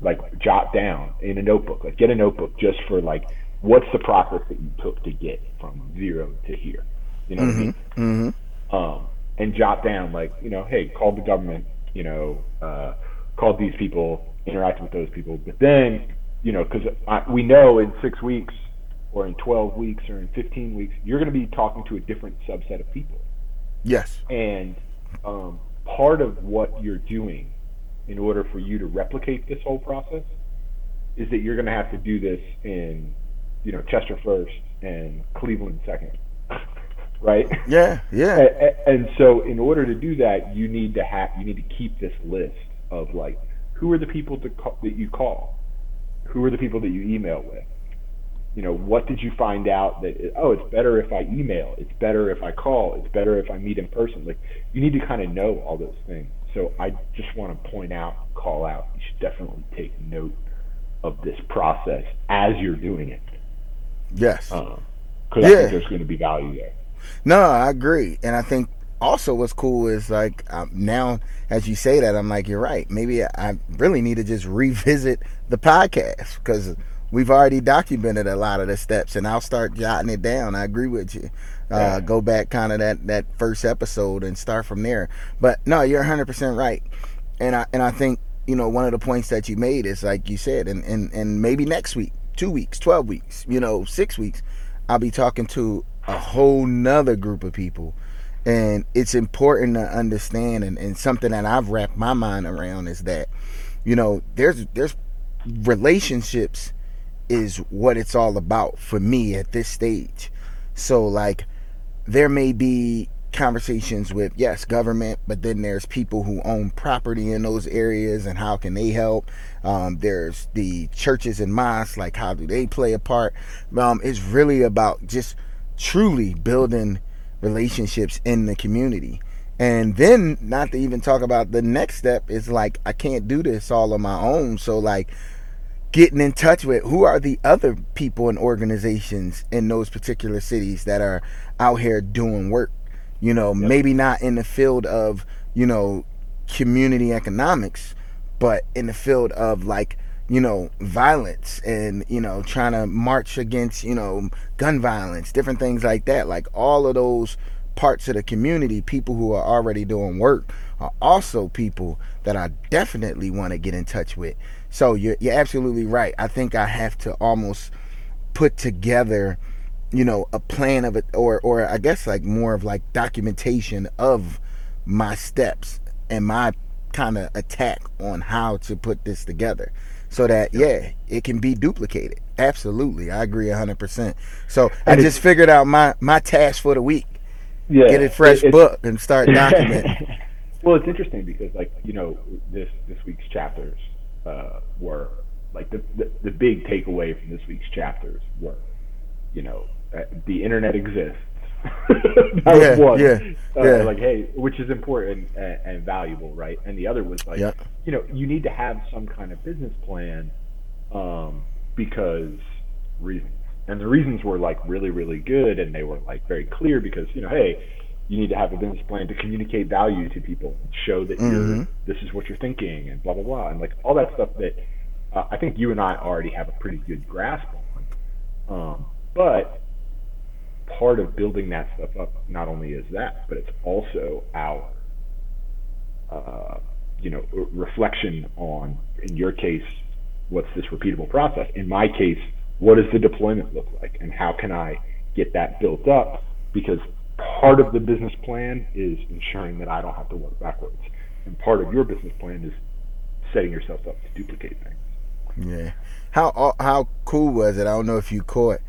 like 0.00 0.18
jot 0.38 0.72
down 0.74 1.14
in 1.20 1.38
a 1.38 1.42
notebook, 1.42 1.84
like 1.84 1.96
get 1.96 2.10
a 2.10 2.14
notebook 2.14 2.58
just 2.58 2.78
for 2.88 3.00
like 3.00 3.24
what's 3.60 3.86
the 3.92 3.98
process 3.98 4.42
that 4.48 4.60
you 4.60 4.70
took 4.82 5.02
to 5.04 5.12
get 5.12 5.42
from 5.60 5.92
zero 5.96 6.32
to 6.46 6.56
here. 6.56 6.84
You 7.28 7.36
know 7.36 7.42
mm-hmm. 7.42 7.48
what 7.48 7.54
I 7.56 7.60
mean? 7.60 7.74
Mm-hmm. 7.96 8.45
Um, 8.70 9.06
and 9.38 9.54
jot 9.54 9.84
down 9.84 10.12
like 10.12 10.32
you 10.42 10.50
know, 10.50 10.64
hey, 10.64 10.88
called 10.88 11.16
the 11.16 11.22
government, 11.22 11.66
you 11.94 12.02
know, 12.02 12.44
uh, 12.62 12.94
called 13.36 13.58
these 13.58 13.74
people, 13.78 14.34
interacted 14.46 14.82
with 14.82 14.92
those 14.92 15.10
people, 15.10 15.36
but 15.36 15.58
then 15.58 16.14
you 16.42 16.52
know, 16.52 16.62
because 16.62 16.82
we 17.28 17.42
know 17.42 17.80
in 17.80 17.92
six 18.00 18.22
weeks 18.22 18.54
or 19.12 19.26
in 19.26 19.34
12 19.34 19.74
weeks 19.74 20.04
or 20.08 20.20
in 20.20 20.28
15 20.28 20.74
weeks, 20.76 20.94
you're 21.04 21.18
going 21.18 21.32
to 21.32 21.36
be 21.36 21.46
talking 21.46 21.82
to 21.88 21.96
a 21.96 22.00
different 22.00 22.36
subset 22.46 22.78
of 22.78 22.92
people. 22.92 23.20
Yes. 23.82 24.20
And 24.30 24.76
um, 25.24 25.58
part 25.84 26.20
of 26.20 26.44
what 26.44 26.82
you're 26.82 26.98
doing 26.98 27.52
in 28.06 28.18
order 28.18 28.44
for 28.52 28.58
you 28.60 28.78
to 28.78 28.86
replicate 28.86 29.48
this 29.48 29.58
whole 29.64 29.80
process 29.80 30.22
is 31.16 31.28
that 31.30 31.38
you're 31.38 31.56
going 31.56 31.66
to 31.66 31.72
have 31.72 31.90
to 31.90 31.96
do 31.96 32.20
this 32.20 32.40
in, 32.62 33.12
you 33.64 33.72
know, 33.72 33.82
Chester 33.82 34.18
first 34.22 34.52
and 34.82 35.24
Cleveland 35.34 35.80
second. 35.84 36.16
Right? 37.20 37.46
Yeah, 37.68 38.00
yeah. 38.12 38.38
And, 38.38 38.76
and 38.86 39.08
so, 39.18 39.42
in 39.42 39.58
order 39.58 39.86
to 39.86 39.94
do 39.94 40.16
that, 40.16 40.54
you 40.54 40.68
need 40.68 40.94
to 40.94 41.04
have 41.04 41.30
you 41.38 41.44
need 41.44 41.56
to 41.56 41.74
keep 41.76 41.98
this 42.00 42.12
list 42.24 42.54
of 42.90 43.14
like 43.14 43.40
who 43.74 43.92
are 43.92 43.98
the 43.98 44.06
people 44.06 44.38
to 44.38 44.48
call, 44.50 44.78
that 44.82 44.96
you 44.96 45.10
call, 45.10 45.58
who 46.24 46.44
are 46.44 46.50
the 46.50 46.58
people 46.58 46.80
that 46.80 46.88
you 46.88 47.02
email 47.02 47.42
with, 47.42 47.64
you 48.54 48.62
know, 48.62 48.72
what 48.72 49.06
did 49.06 49.20
you 49.20 49.30
find 49.36 49.68
out 49.68 50.00
that 50.02 50.32
oh, 50.36 50.52
it's 50.52 50.70
better 50.72 50.98
if 50.98 51.12
I 51.12 51.20
email, 51.22 51.74
it's 51.78 51.92
better 52.00 52.30
if 52.30 52.42
I 52.42 52.52
call, 52.52 52.94
it's 52.94 53.12
better 53.12 53.38
if 53.38 53.50
I 53.50 53.58
meet 53.58 53.78
in 53.78 53.88
person. 53.88 54.24
Like 54.24 54.38
you 54.72 54.80
need 54.80 54.94
to 54.98 55.06
kind 55.06 55.22
of 55.22 55.30
know 55.30 55.62
all 55.66 55.76
those 55.76 55.96
things. 56.06 56.28
So 56.54 56.72
I 56.80 56.90
just 57.14 57.36
want 57.36 57.62
to 57.62 57.70
point 57.70 57.92
out, 57.92 58.32
call 58.34 58.64
out. 58.64 58.88
You 58.94 59.02
should 59.06 59.20
definitely 59.20 59.62
take 59.76 60.00
note 60.00 60.34
of 61.04 61.20
this 61.22 61.38
process 61.50 62.04
as 62.30 62.56
you're 62.56 62.76
doing 62.76 63.10
it. 63.10 63.20
Yes. 64.14 64.48
Because 64.48 64.80
uh, 65.36 65.40
yeah. 65.40 65.46
I 65.46 65.50
think 65.50 65.70
there's 65.72 65.86
going 65.88 65.98
to 65.98 66.06
be 66.06 66.16
value 66.16 66.56
there. 66.56 66.72
No, 67.24 67.40
I 67.40 67.70
agree, 67.70 68.18
and 68.22 68.36
I 68.36 68.42
think 68.42 68.68
also 69.00 69.34
what's 69.34 69.52
cool 69.52 69.88
is 69.88 70.10
like 70.10 70.42
um, 70.52 70.70
now 70.72 71.20
as 71.48 71.68
you 71.68 71.76
say 71.76 72.00
that, 72.00 72.16
I'm 72.16 72.28
like, 72.28 72.48
you're 72.48 72.60
right. 72.60 72.90
Maybe 72.90 73.24
I 73.24 73.58
really 73.78 74.02
need 74.02 74.16
to 74.16 74.24
just 74.24 74.44
revisit 74.46 75.22
the 75.48 75.58
podcast 75.58 76.36
because 76.36 76.74
we've 77.10 77.30
already 77.30 77.60
documented 77.60 78.26
a 78.26 78.36
lot 78.36 78.60
of 78.60 78.68
the 78.68 78.76
steps 78.76 79.14
and 79.16 79.26
I'll 79.26 79.40
start 79.40 79.74
jotting 79.74 80.10
it 80.10 80.22
down. 80.22 80.54
I 80.54 80.64
agree 80.64 80.88
with 80.88 81.14
you. 81.14 81.30
Uh, 81.70 81.76
yeah. 81.76 82.00
Go 82.00 82.20
back 82.20 82.50
kind 82.50 82.72
of 82.72 82.78
that, 82.80 83.06
that 83.06 83.26
first 83.38 83.64
episode 83.64 84.24
and 84.24 84.36
start 84.36 84.66
from 84.66 84.82
there. 84.82 85.08
But 85.40 85.64
no, 85.66 85.82
you're 85.82 86.02
100% 86.02 86.56
right. 86.56 86.82
And 87.40 87.54
I, 87.54 87.66
and 87.72 87.82
I 87.82 87.90
think, 87.90 88.18
you 88.46 88.56
know, 88.56 88.68
one 88.68 88.84
of 88.84 88.92
the 88.92 88.98
points 88.98 89.28
that 89.28 89.48
you 89.48 89.56
made 89.56 89.86
is 89.86 90.02
like 90.02 90.28
you 90.28 90.36
said, 90.36 90.68
and, 90.68 90.84
and, 90.84 91.12
and 91.12 91.42
maybe 91.42 91.64
next 91.64 91.96
week, 91.96 92.12
two 92.36 92.50
weeks, 92.50 92.78
12 92.78 93.08
weeks, 93.08 93.46
you 93.48 93.60
know, 93.60 93.84
six 93.84 94.18
weeks, 94.18 94.42
I'll 94.88 94.98
be 94.98 95.10
talking 95.10 95.46
to 95.46 95.84
a 96.06 96.18
whole 96.18 96.66
nother 96.66 97.16
group 97.16 97.44
of 97.44 97.52
people. 97.52 97.94
And 98.44 98.84
it's 98.94 99.14
important 99.14 99.74
to 99.74 99.82
understand, 99.82 100.62
and, 100.62 100.78
and 100.78 100.96
something 100.96 101.32
that 101.32 101.44
I've 101.44 101.68
wrapped 101.68 101.96
my 101.96 102.12
mind 102.12 102.46
around 102.46 102.86
is 102.86 103.02
that, 103.02 103.28
you 103.84 103.96
know, 103.96 104.22
there's 104.36 104.66
there's 104.74 104.96
relationships 105.46 106.72
is 107.28 107.56
what 107.70 107.96
it's 107.96 108.14
all 108.14 108.36
about 108.36 108.78
for 108.78 109.00
me 109.00 109.34
at 109.34 109.52
this 109.52 109.68
stage. 109.68 110.30
So 110.74 111.06
like 111.06 111.44
there 112.06 112.28
may 112.28 112.52
be 112.52 113.08
conversations 113.32 114.14
with 114.14 114.32
yes 114.36 114.64
government 114.64 115.18
but 115.26 115.42
then 115.42 115.60
there's 115.60 115.84
people 115.84 116.22
who 116.22 116.40
own 116.42 116.70
property 116.70 117.32
in 117.32 117.42
those 117.42 117.66
areas 117.66 118.24
and 118.24 118.38
how 118.38 118.56
can 118.56 118.72
they 118.72 118.90
help 118.90 119.30
um, 119.62 119.98
there's 119.98 120.48
the 120.54 120.86
churches 120.88 121.38
and 121.38 121.52
mosques 121.52 121.98
like 121.98 122.16
how 122.16 122.32
do 122.32 122.46
they 122.46 122.66
play 122.66 122.94
a 122.94 122.98
part 122.98 123.34
um, 123.76 124.00
it's 124.02 124.22
really 124.22 124.62
about 124.62 125.06
just 125.06 125.36
truly 125.76 126.34
building 126.34 126.98
relationships 127.40 128.20
in 128.24 128.46
the 128.46 128.56
community 128.56 129.20
and 129.58 129.96
then 129.96 130.36
not 130.40 130.72
to 130.72 130.78
even 130.78 131.00
talk 131.00 131.22
about 131.22 131.50
the 131.50 131.62
next 131.62 131.96
step 131.96 132.30
is 132.30 132.48
like 132.48 132.78
i 132.84 132.92
can't 132.92 133.28
do 133.28 133.42
this 133.42 133.70
all 133.70 133.92
on 133.92 134.00
my 134.00 134.20
own 134.20 134.58
so 134.58 134.78
like 134.78 135.10
getting 135.92 136.20
in 136.20 136.32
touch 136.32 136.64
with 136.64 136.82
who 136.84 137.04
are 137.04 137.20
the 137.20 137.38
other 137.44 137.76
people 137.94 138.28
and 138.28 138.38
organizations 138.38 139.44
in 139.50 139.68
those 139.68 139.88
particular 139.88 140.40
cities 140.40 140.84
that 140.84 141.00
are 141.00 141.22
out 141.58 141.76
here 141.76 142.00
doing 142.00 142.50
work 142.50 142.70
you 143.20 143.32
know 143.32 143.54
yep. 143.54 143.68
maybe 143.68 143.94
not 143.94 144.20
in 144.20 144.34
the 144.34 144.44
field 144.44 144.84
of 144.86 145.24
you 145.54 145.66
know 145.66 146.04
community 146.48 147.12
economics 147.12 147.94
but 148.38 148.64
in 148.74 148.86
the 148.86 148.94
field 148.94 149.32
of 149.32 149.64
like 149.64 149.98
you 150.28 150.40
know 150.40 150.70
violence 150.80 151.60
and 151.64 152.04
you 152.08 152.20
know 152.20 152.42
trying 152.42 152.72
to 152.72 152.86
march 152.86 153.38
against 153.38 153.84
you 153.84 153.94
know 153.94 154.28
gun 154.56 154.80
violence 154.80 155.32
different 155.32 155.58
things 155.58 155.84
like 155.84 156.04
that. 156.06 156.26
Like 156.28 156.46
all 156.52 156.86
of 156.86 156.94
those 156.94 157.36
parts 157.76 158.08
of 158.08 158.14
the 158.14 158.22
community 158.22 158.80
people 158.80 159.14
who 159.14 159.32
are 159.32 159.44
already 159.44 159.84
doing 159.84 160.18
work 160.18 160.52
are 160.80 160.92
also 161.00 161.48
people 161.48 162.00
that 162.24 162.36
I 162.36 162.48
definitely 162.70 163.30
want 163.30 163.52
to 163.52 163.58
get 163.58 163.74
in 163.74 163.84
touch 163.84 164.16
with. 164.16 164.34
So 164.70 164.94
you're 164.94 165.16
you're 165.20 165.34
absolutely 165.34 165.84
right. 165.84 166.14
I 166.18 166.26
think 166.28 166.54
I 166.54 166.66
have 166.66 166.98
to 166.98 167.12
almost 167.14 167.70
put 168.34 168.56
together, 168.56 169.38
you 169.92 170.04
know, 170.04 170.26
a 170.32 170.40
plan 170.40 170.84
of 170.84 170.96
it, 170.96 171.04
or 171.14 171.40
or 171.40 171.66
I 171.66 171.78
guess 171.78 172.06
like 172.06 172.24
more 172.24 172.54
of 172.54 172.64
like 172.64 172.82
documentation 172.92 173.88
of 173.98 174.40
my 174.84 175.14
steps 175.14 175.80
and 176.10 176.26
my 176.26 176.52
kind 176.92 177.18
of 177.18 177.28
attack 177.34 177.82
on 178.00 178.22
how 178.22 178.56
to 178.56 178.74
put 178.74 179.04
this 179.04 179.24
together 179.24 179.72
so 180.16 180.26
that 180.26 180.52
yeah 180.52 180.92
it 181.08 181.24
can 181.24 181.38
be 181.38 181.54
duplicated. 181.54 182.20
Absolutely. 182.38 183.10
I 183.10 183.22
agree 183.22 183.46
100% 183.46 184.14
so 184.48 184.70
i 184.86 184.94
just 184.96 185.20
figured 185.20 185.48
out 185.48 185.66
my 185.66 185.94
my 186.00 186.18
task 186.18 186.62
for 186.62 186.74
the 186.74 186.82
week. 186.82 187.06
Yeah 187.68 187.88
get 187.88 188.02
a 188.02 188.08
fresh 188.10 188.42
it, 188.42 188.52
book 188.52 188.80
and 188.82 189.00
start 189.00 189.28
documenting. 189.40 190.18
Well 190.62 190.76
it's 190.76 190.88
interesting 190.88 191.24
because 191.24 191.54
like 191.54 191.72
you 191.84 191.92
know 191.92 192.18
this 192.50 192.68
this 192.88 192.98
week's 193.04 193.26
chapters 193.28 193.78
uh, 194.24 194.60
were 194.80 195.10
like 195.56 195.70
the, 195.70 195.82
the, 195.96 196.10
the 196.22 196.30
big 196.30 196.64
takeaway 196.64 197.18
from 197.18 197.30
this 197.30 197.40
week's 197.48 197.68
chapters 197.70 198.20
were, 198.40 198.56
you 199.32 199.40
know, 199.40 199.66
uh, 199.96 200.02
the 200.26 200.44
internet 200.44 200.74
exists. 200.76 201.18
that 202.44 202.56
yeah, 202.56 202.70
was 202.70 202.78
one. 202.78 203.00
Yeah, 203.00 203.18
uh, 203.56 203.62
yeah. 203.62 203.82
Like, 203.82 203.98
hey, 203.98 204.28
which 204.34 204.58
is 204.60 204.70
important 204.70 205.28
and, 205.36 205.60
and, 205.64 205.84
valuable, 205.84 206.32
right? 206.34 206.58
And 206.64 206.78
the 206.78 206.86
other 206.86 207.02
was 207.02 207.26
like, 207.26 207.38
yep. 207.38 207.56
you 207.84 207.92
know, 207.92 208.04
you 208.12 208.26
need 208.26 208.42
to 208.44 208.50
have 208.50 208.80
some 208.92 209.06
kind 209.06 209.32
of 209.32 209.44
business 209.44 209.72
plan 209.84 210.30
um, 210.92 211.44
because 211.74 212.38
reasons. 213.00 213.32
And 213.68 213.80
the 213.80 213.86
reasons 213.86 214.22
were 214.22 214.38
like 214.38 214.58
really, 214.66 214.90
really 214.90 215.18
good, 215.18 215.58
and 215.58 215.74
they 215.74 215.82
were 215.82 215.98
like 216.00 216.26
very 216.28 216.44
clear 216.44 216.80
because 216.80 217.08
you 217.14 217.20
know, 217.20 217.28
hey, 217.28 217.62
you 218.08 218.18
need 218.18 218.28
to 218.30 218.36
have 218.36 218.52
a 218.52 218.56
business 218.56 218.84
plan 218.86 219.08
to 219.08 219.14
communicate 219.14 219.66
value 219.66 220.08
to 220.10 220.20
people, 220.20 220.56
show 220.84 221.04
that 221.04 221.18
mm-hmm. 221.18 221.56
you're 221.56 221.68
this 221.86 221.96
is 222.02 222.12
what 222.12 222.28
you're 222.28 222.38
thinking, 222.38 222.90
and 222.90 223.02
blah 223.02 223.14
blah 223.14 223.24
blah, 223.24 223.48
and 223.48 223.60
like 223.60 223.72
all 223.82 223.94
that 223.94 224.12
stuff 224.14 224.28
that 224.38 224.54
uh, 225.12 225.24
I 225.30 225.36
think 225.36 225.58
you 225.58 225.72
and 225.72 225.80
I 225.80 225.96
already 225.96 226.30
have 226.30 226.48
a 226.48 226.52
pretty 226.52 226.78
good 226.78 227.08
grasp 227.08 227.48
on. 228.48 228.60
Um, 228.60 228.86
but 229.14 229.62
part 230.66 231.00
of 231.00 231.16
building 231.16 231.48
that 231.50 231.68
stuff 231.76 231.90
up 231.98 232.12
not 232.28 232.48
only 232.48 232.72
is 232.72 232.84
that, 232.92 233.28
but 233.28 233.38
it's 233.38 233.50
also 233.62 234.24
our 234.34 234.68
uh, 236.10 236.58
you 237.00 237.10
know 237.10 237.24
reflection 237.32 238.30
on 238.36 238.78
in 239.02 239.16
your 239.16 239.32
case, 239.32 239.62
what's 240.28 240.48
this 240.56 240.64
repeatable 240.66 241.08
process? 241.08 241.50
In 241.54 241.68
my 241.68 241.88
case, 241.88 242.18
what 242.58 242.76
does 242.76 242.86
the 242.92 242.98
deployment 242.98 243.54
look 243.54 243.66
like, 243.80 243.98
and 244.00 244.12
how 244.12 244.34
can 244.38 244.52
I 244.52 244.80
get 245.14 245.32
that 245.34 245.60
built 245.60 245.86
up? 245.88 246.22
Because 246.52 246.78
part 247.40 247.60
of 247.60 247.72
the 247.72 247.80
business 247.80 248.12
plan 248.24 248.66
is 248.74 248.98
ensuring 249.10 249.58
that 249.58 249.68
I 249.68 249.82
don't 249.82 249.94
have 249.94 250.08
to 250.10 250.16
work 250.16 250.38
backwards, 250.40 250.80
and 251.24 251.38
part 251.38 251.60
of 251.60 251.72
your 251.72 251.84
business 251.84 252.12
plan 252.18 252.44
is 252.44 252.52
setting 253.32 253.50
yourself 253.50 253.80
up 253.86 253.96
to 254.02 254.22
duplicate 254.22 254.56
things. 254.62 254.76
Yeah. 255.36 255.72
How 256.12 256.28
uh, 256.30 256.52
how 256.62 256.88
cool 257.04 257.32
was 257.32 257.58
it? 257.58 257.62
I 257.62 257.72
don't 257.72 257.86
know 257.86 257.98
if 257.98 258.10
you 258.10 258.22
caught. 258.22 258.60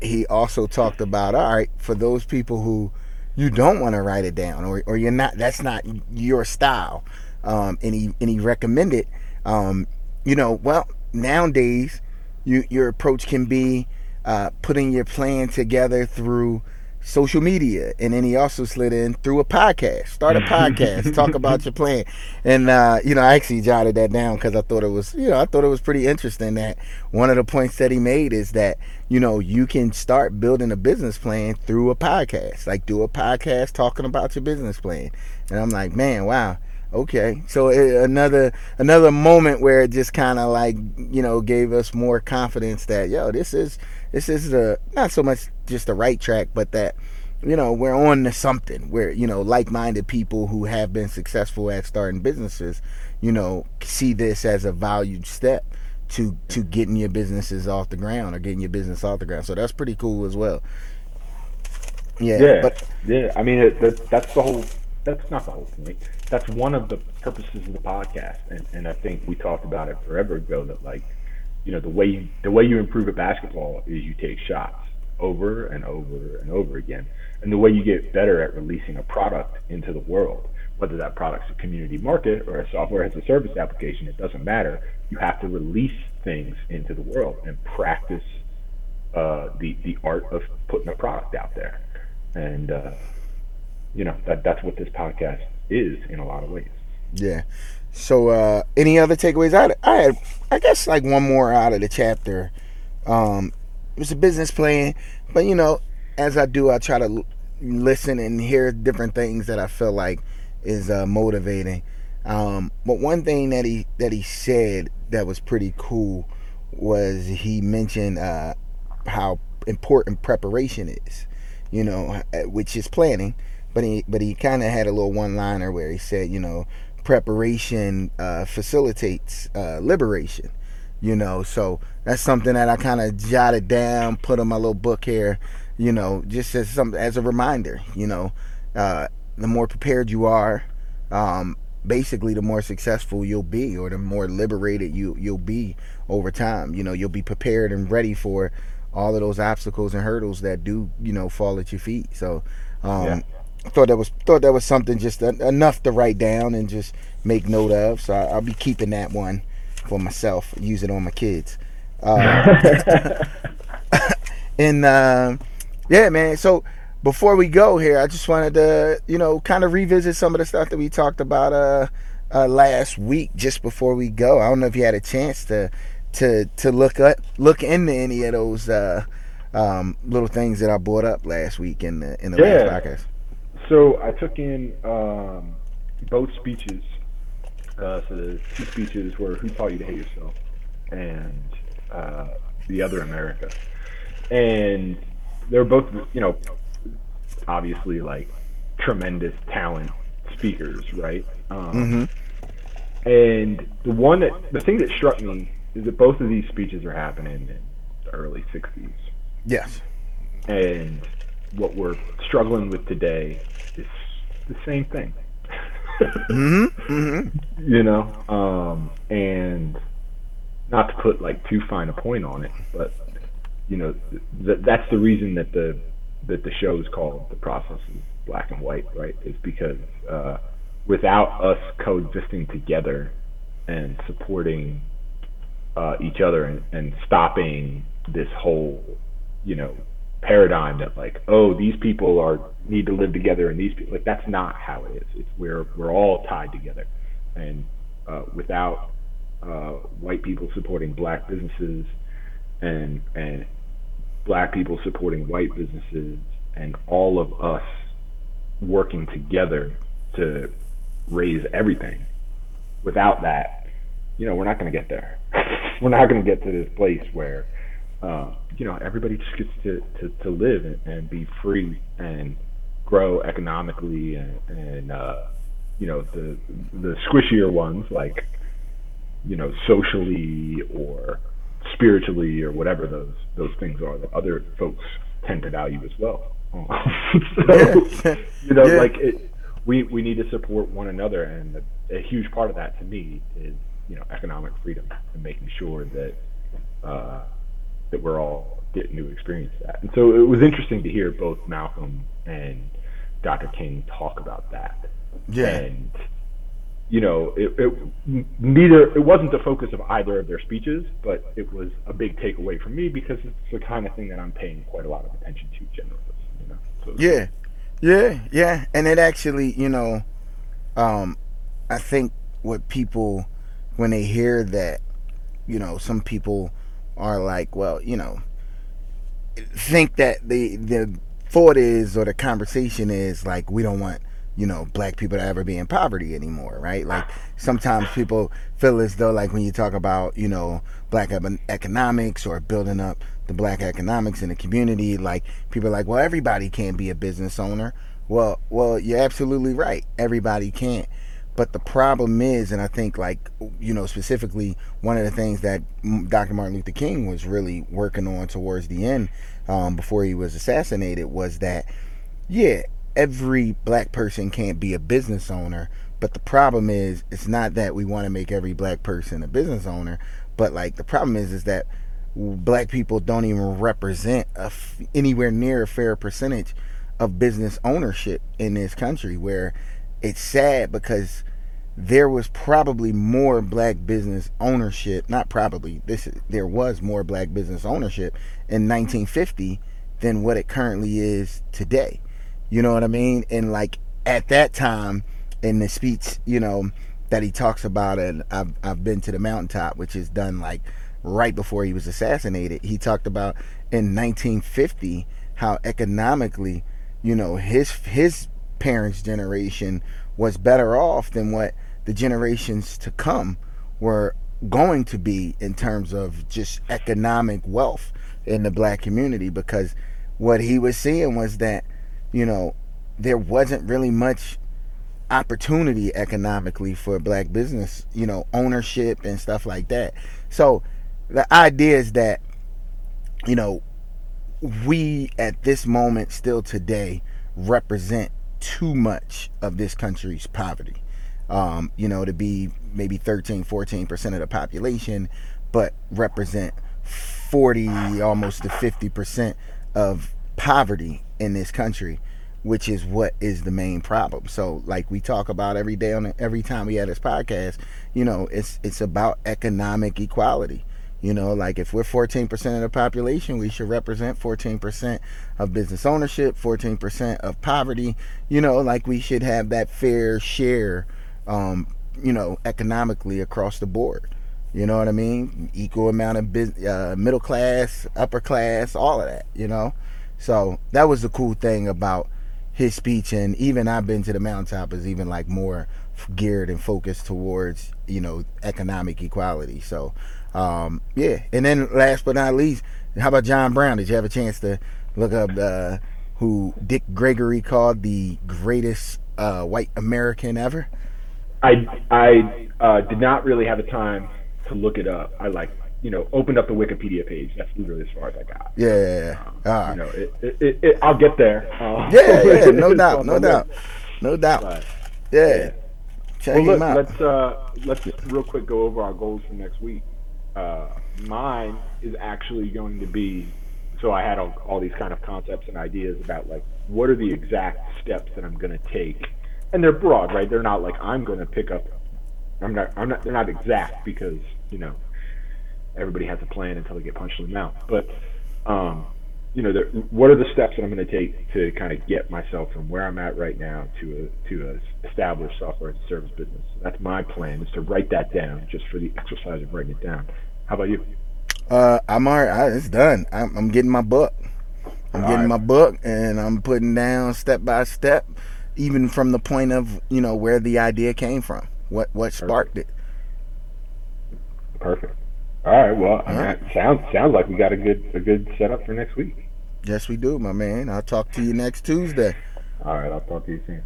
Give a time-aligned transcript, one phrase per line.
[0.00, 2.92] He also talked about all right for those people who
[3.36, 7.04] you don't want to write it down or, or you're not that's not your style
[7.44, 9.06] um, and he and he recommended
[9.44, 9.86] um,
[10.24, 12.00] you know well nowadays
[12.44, 13.86] you your approach can be
[14.24, 16.62] uh, putting your plan together through
[17.00, 20.08] social media and then he also slid in through a podcast.
[20.08, 21.14] Start a podcast.
[21.16, 22.04] Talk about your plan.
[22.44, 25.28] And uh, you know i actually jotted that down because i thought it was you
[25.28, 26.78] know i thought it was pretty interesting that
[27.10, 28.78] one of the points that he made is that
[29.08, 32.66] you know you can start building a business plan through a podcast.
[32.66, 35.10] Like do a podcast talking about your business plan.
[35.50, 36.58] And i'm like man wow.
[36.92, 37.42] Okay.
[37.46, 41.92] So it, another another moment where it just kind of like you know gave us
[41.92, 43.78] more confidence that yo this is
[44.12, 46.94] this is the not so much just the right track but that
[47.42, 51.70] you know we're on to something where you know like-minded people who have been successful
[51.70, 52.82] at starting businesses
[53.20, 55.64] you know see this as a valued step
[56.08, 59.44] to to getting your businesses off the ground or getting your business off the ground
[59.44, 60.62] so that's pretty cool as well
[62.18, 64.64] yeah yeah but yeah i mean it, that, that's the whole
[65.08, 65.98] that's not the whole point.
[66.28, 69.88] That's one of the purposes of the podcast, and, and I think we talked about
[69.88, 70.64] it forever ago.
[70.64, 71.02] That like,
[71.68, 74.88] you know, the way you, the way you improve at basketball is you take shots
[75.20, 77.06] over and over and over again,
[77.42, 80.48] and the way you get better at releasing a product into the world,
[80.78, 84.42] whether that product's a community market or a software as a service application, it doesn't
[84.42, 84.80] matter.
[85.10, 85.92] You have to release
[86.24, 88.24] things into the world and practice
[89.14, 91.82] uh, the the art of putting a product out there,
[92.34, 92.92] and uh,
[93.94, 96.70] you know that that's what this podcast is in a lot of ways.
[97.12, 97.42] Yeah.
[97.92, 99.54] So, uh, any other takeaways?
[99.54, 100.18] I I had,
[100.50, 102.52] I guess, like one more out of the chapter.
[103.06, 103.52] Um,
[103.96, 104.94] it was a business plan,
[105.32, 105.80] but you know,
[106.16, 107.26] as I do, I try to l-
[107.60, 110.20] listen and hear different things that I feel like
[110.62, 111.82] is uh, motivating.
[112.24, 116.28] Um, but one thing that he that he said that was pretty cool
[116.72, 118.54] was he mentioned uh,
[119.06, 121.26] how important preparation is.
[121.70, 123.34] You know, uh, which is planning
[123.74, 126.40] but he but he kind of had a little one liner where he said, you
[126.40, 126.66] know,
[127.08, 130.50] preparation uh, facilitates uh, liberation.
[131.00, 134.74] You know, so that's something that I kind of jotted down, put in my little
[134.74, 135.38] book here.
[135.78, 137.80] You know, just as some as a reminder.
[137.94, 138.32] You know,
[138.74, 140.64] uh, the more prepared you are,
[141.10, 145.76] um, basically the more successful you'll be, or the more liberated you you'll be
[146.10, 146.74] over time.
[146.74, 148.52] You know, you'll be prepared and ready for
[148.92, 152.08] all of those obstacles and hurdles that do you know fall at your feet.
[152.14, 152.42] So.
[152.82, 156.68] Um, yeah thought that was thought that was something just enough to write down and
[156.68, 156.94] just
[157.24, 158.00] make note of.
[158.00, 159.42] So I, will be keeping that one
[159.86, 161.58] for myself, use it on my kids.
[162.02, 163.24] Uh,
[164.58, 165.36] and uh,
[165.88, 166.36] yeah, man.
[166.36, 166.64] So
[167.02, 170.38] before we go here, I just wanted to you know kind of revisit some of
[170.38, 171.86] the stuff that we talked about uh,
[172.32, 173.30] uh, last week.
[173.34, 175.70] Just before we go, I don't know if you had a chance to
[176.14, 178.68] to to look up look into any of those.
[178.68, 179.04] Uh,
[179.54, 182.64] um, little things that I brought up last week in the in the yeah.
[182.64, 183.04] last podcast.
[183.68, 185.54] So I took in um,
[186.08, 186.82] both speeches.
[187.76, 190.34] Uh, so the two speeches were "Who Taught You to Hate Yourself"
[190.90, 191.44] and
[191.92, 192.28] uh,
[192.66, 193.50] "The Other America,"
[194.30, 194.98] and
[195.50, 196.38] they're both, you know,
[197.46, 198.28] obviously like
[198.78, 199.90] tremendous talent
[200.36, 201.24] speakers, right?
[201.50, 203.08] Um, mm-hmm.
[203.08, 206.84] And the one that the thing that struck me is that both of these speeches
[206.84, 207.62] are happening in
[208.04, 208.92] the early '60s.
[209.44, 209.80] Yes.
[210.48, 211.06] And
[211.52, 213.40] what we're struggling with today
[213.76, 213.86] is
[214.48, 215.14] the same thing.
[216.00, 216.92] mm-hmm.
[216.92, 217.72] Mm-hmm.
[217.72, 219.76] You know, um, and
[220.70, 222.92] not to put like too fine a point on it, but
[223.68, 223.94] you know,
[224.44, 225.78] th- that's the reason that the
[226.26, 229.14] that the show is called "The Process is Black and White," right?
[229.24, 229.78] Is because
[230.10, 230.38] uh,
[230.86, 233.12] without us coexisting together
[233.66, 234.80] and supporting
[235.76, 238.82] uh, each other and, and stopping this whole,
[239.44, 239.76] you know,
[240.20, 244.04] paradigm that like oh these people are need to live together and these people like
[244.04, 245.08] that's not how it is.
[245.14, 246.86] It's we're we're all tied together.
[247.34, 247.64] And
[248.06, 248.90] uh, without
[249.42, 251.86] uh, white people supporting black businesses
[252.60, 253.46] and and
[254.26, 256.18] black people supporting white businesses
[256.54, 257.66] and all of us
[258.60, 259.76] working together
[260.16, 260.52] to
[261.08, 262.04] raise everything
[262.82, 263.58] without that
[264.18, 265.18] you know we're not going to get there.
[265.80, 267.46] We're not going to get to this place where
[268.02, 272.36] uh, you know, everybody just gets to, to, to live and, and be free and
[272.84, 275.26] grow economically and, and uh,
[275.78, 276.36] you know, the
[276.72, 278.24] the squishier ones like
[279.26, 281.20] you know, socially or
[281.74, 284.84] spiritually or whatever those those things are that other folks
[285.26, 286.32] tend to value as well.
[286.54, 288.78] so, you know, yeah.
[288.78, 289.30] like it,
[289.66, 292.84] we we need to support one another, and a, a, huge part of that to
[292.84, 293.54] me is
[293.88, 296.14] you know economic freedom and making sure that
[296.82, 297.24] uh,
[297.90, 299.82] that we're all getting to experience that.
[299.82, 302.70] And so it was interesting to hear both Malcolm and
[303.22, 303.48] Dr.
[303.48, 304.90] King talk about that.
[305.28, 305.48] Yeah.
[305.48, 305.90] And
[306.90, 307.72] you know, it, it
[308.38, 312.18] neither it wasn't the focus of either of their speeches, but it was a big
[312.18, 315.04] takeaway for me because it's the kind of thing that I'm paying quite a lot
[315.04, 316.00] of attention to generally.
[316.40, 316.58] You know.
[316.84, 317.26] So yeah,
[317.82, 320.02] yeah, yeah, and it actually, you know,
[320.76, 321.18] um,
[321.68, 323.28] I think what people
[323.76, 324.80] when they hear that,
[325.46, 326.50] you know, some people
[326.98, 328.20] are like, well, you know,
[329.36, 334.00] think that the the thought is or the conversation is like we don't want
[334.36, 336.86] you know black people to ever be in poverty anymore right?
[336.86, 337.04] Like
[337.36, 341.10] sometimes people feel as though like when you talk about you know black
[341.48, 345.98] economics or building up the black economics in the community like people are like well
[345.98, 347.74] everybody can't be a business owner.
[348.08, 349.84] Well well you're absolutely right.
[349.98, 350.88] Everybody can't
[351.38, 355.40] but the problem is and i think like you know specifically one of the things
[355.40, 355.62] that
[356.08, 356.34] dr.
[356.34, 359.08] Martin luther king was really working on towards the end
[359.46, 361.64] um, before he was assassinated was that
[362.28, 362.62] yeah
[362.96, 365.70] every black person can't be a business owner
[366.00, 369.28] but the problem is it's not that we want to make every black person a
[369.28, 369.96] business owner
[370.36, 371.66] but like the problem is is that
[372.16, 374.26] black people don't even represent
[374.92, 376.52] anywhere near a fair percentage
[376.98, 379.54] of business ownership in this country where
[380.02, 381.24] it's sad because
[381.80, 387.64] there was probably more black business ownership not probably this there was more black business
[387.64, 388.14] ownership
[388.48, 389.60] in 1950
[390.00, 392.00] than what it currently is today
[392.50, 393.24] you know what I mean?
[393.30, 395.04] And like at that time
[395.42, 396.70] in the speech, you know,
[397.10, 400.62] that he talks about and I've I've been to the mountaintop, which is done like
[401.02, 402.64] right before he was assassinated.
[402.64, 403.36] He talked about
[403.70, 406.64] in 1950 how economically,
[407.02, 409.82] you know, his his parents' generation
[410.16, 411.54] was better off than what
[411.88, 413.38] the generations to come
[413.80, 414.14] were
[414.48, 417.92] going to be in terms of just economic wealth
[418.26, 419.74] in the black community because
[420.18, 421.64] what he was seeing was that
[422.12, 422.54] you know,
[422.98, 424.38] there wasn't really much
[425.10, 429.94] opportunity economically for black business, you know, ownership and stuff like that.
[430.28, 430.62] So
[431.08, 432.20] the idea is that,
[433.26, 433.62] you know,
[434.66, 437.02] we at this moment still today
[437.36, 440.76] represent too much of this country's poverty.
[441.28, 445.08] Um, you know, to be maybe 13, 14% of the population,
[445.52, 449.34] but represent 40, almost to 50%
[449.74, 452.00] of poverty in this country
[452.42, 454.26] which is what is the main problem.
[454.28, 457.58] So like we talk about every day on every time we have this podcast
[457.94, 460.64] you know it's it's about economic equality.
[461.00, 464.98] You know like if we're 14% of the population we should represent 14%
[465.38, 467.96] of business ownership 14% of poverty.
[468.28, 470.86] You know like we should have that fair share
[471.28, 471.66] um
[472.02, 474.14] you know economically across the board
[474.52, 479.00] you know what i mean equal amount of business, uh, middle class upper class all
[479.00, 479.72] of that you know
[480.18, 482.08] so that was the cool thing about
[482.58, 483.12] his speech.
[483.12, 485.68] And even I've been to the mountaintop is even like more
[486.14, 489.60] geared and focused towards you know economic equality.
[489.60, 489.94] So
[490.34, 491.22] um, yeah.
[491.32, 492.64] And then last but not least,
[492.98, 493.76] how about John Brown?
[493.76, 494.58] Did you have a chance to
[494.96, 495.78] look up uh,
[496.16, 500.68] who Dick Gregory called the greatest uh, white American ever?
[501.42, 504.08] I I uh, did not really have the time
[504.48, 505.12] to look it up.
[505.20, 505.50] I like
[505.82, 507.30] you know, opened up the Wikipedia page.
[507.36, 508.52] That's literally as far as I got.
[508.56, 509.20] Yeah, yeah, yeah.
[509.20, 509.70] Um, right.
[509.70, 511.46] You know, it, it, it, it, I'll get there.
[511.62, 513.48] Uh, yeah, yeah, no doubt, no doubt,
[514.00, 514.42] no doubt.
[514.42, 514.66] But,
[515.12, 515.26] yeah.
[515.26, 515.50] yeah.
[516.20, 519.82] Check well, look, let's uh, let's real quick go over our goals for next week.
[520.34, 520.66] Uh,
[521.02, 523.28] mine is actually going to be
[523.80, 526.96] so I had all, all these kind of concepts and ideas about like what are
[526.96, 529.06] the exact steps that I'm going to take,
[529.52, 530.28] and they're broad, right?
[530.28, 531.66] They're not like I'm going to pick up.
[532.40, 532.72] I'm not.
[532.76, 533.02] I'm not.
[533.02, 534.18] They're not exact because
[534.50, 534.74] you know
[535.76, 537.54] everybody has a plan until they get punched in the mouth.
[537.68, 537.88] But
[538.46, 538.86] um,
[539.34, 541.86] you know, the, what are the steps that I'm going to take to kind of
[541.86, 545.76] get myself from where I'm at right now to a to a established software as
[545.76, 546.42] a service business?
[546.62, 549.82] That's my plan is to write that down just for the exercise of writing it
[549.82, 550.06] down.
[550.46, 550.84] How about you?
[551.50, 552.52] Uh, I'm alright.
[552.52, 553.06] It's done.
[553.12, 554.14] I'm, I'm getting my book.
[554.92, 555.38] I'm All getting right.
[555.40, 558.06] my book, and I'm putting down step by step,
[558.58, 562.54] even from the point of you know where the idea came from, what what sparked
[562.54, 562.70] Perfect.
[562.70, 564.60] it.
[564.60, 564.96] Perfect.
[565.46, 565.72] All right.
[565.72, 568.96] Well, I mean, sounds sounds like we got a good a good setup for next
[568.96, 569.16] week.
[569.64, 570.68] Yes, we do, my man.
[570.68, 572.14] I'll talk to you next Tuesday.
[572.64, 572.92] All right.
[572.92, 573.62] I'll talk to you soon.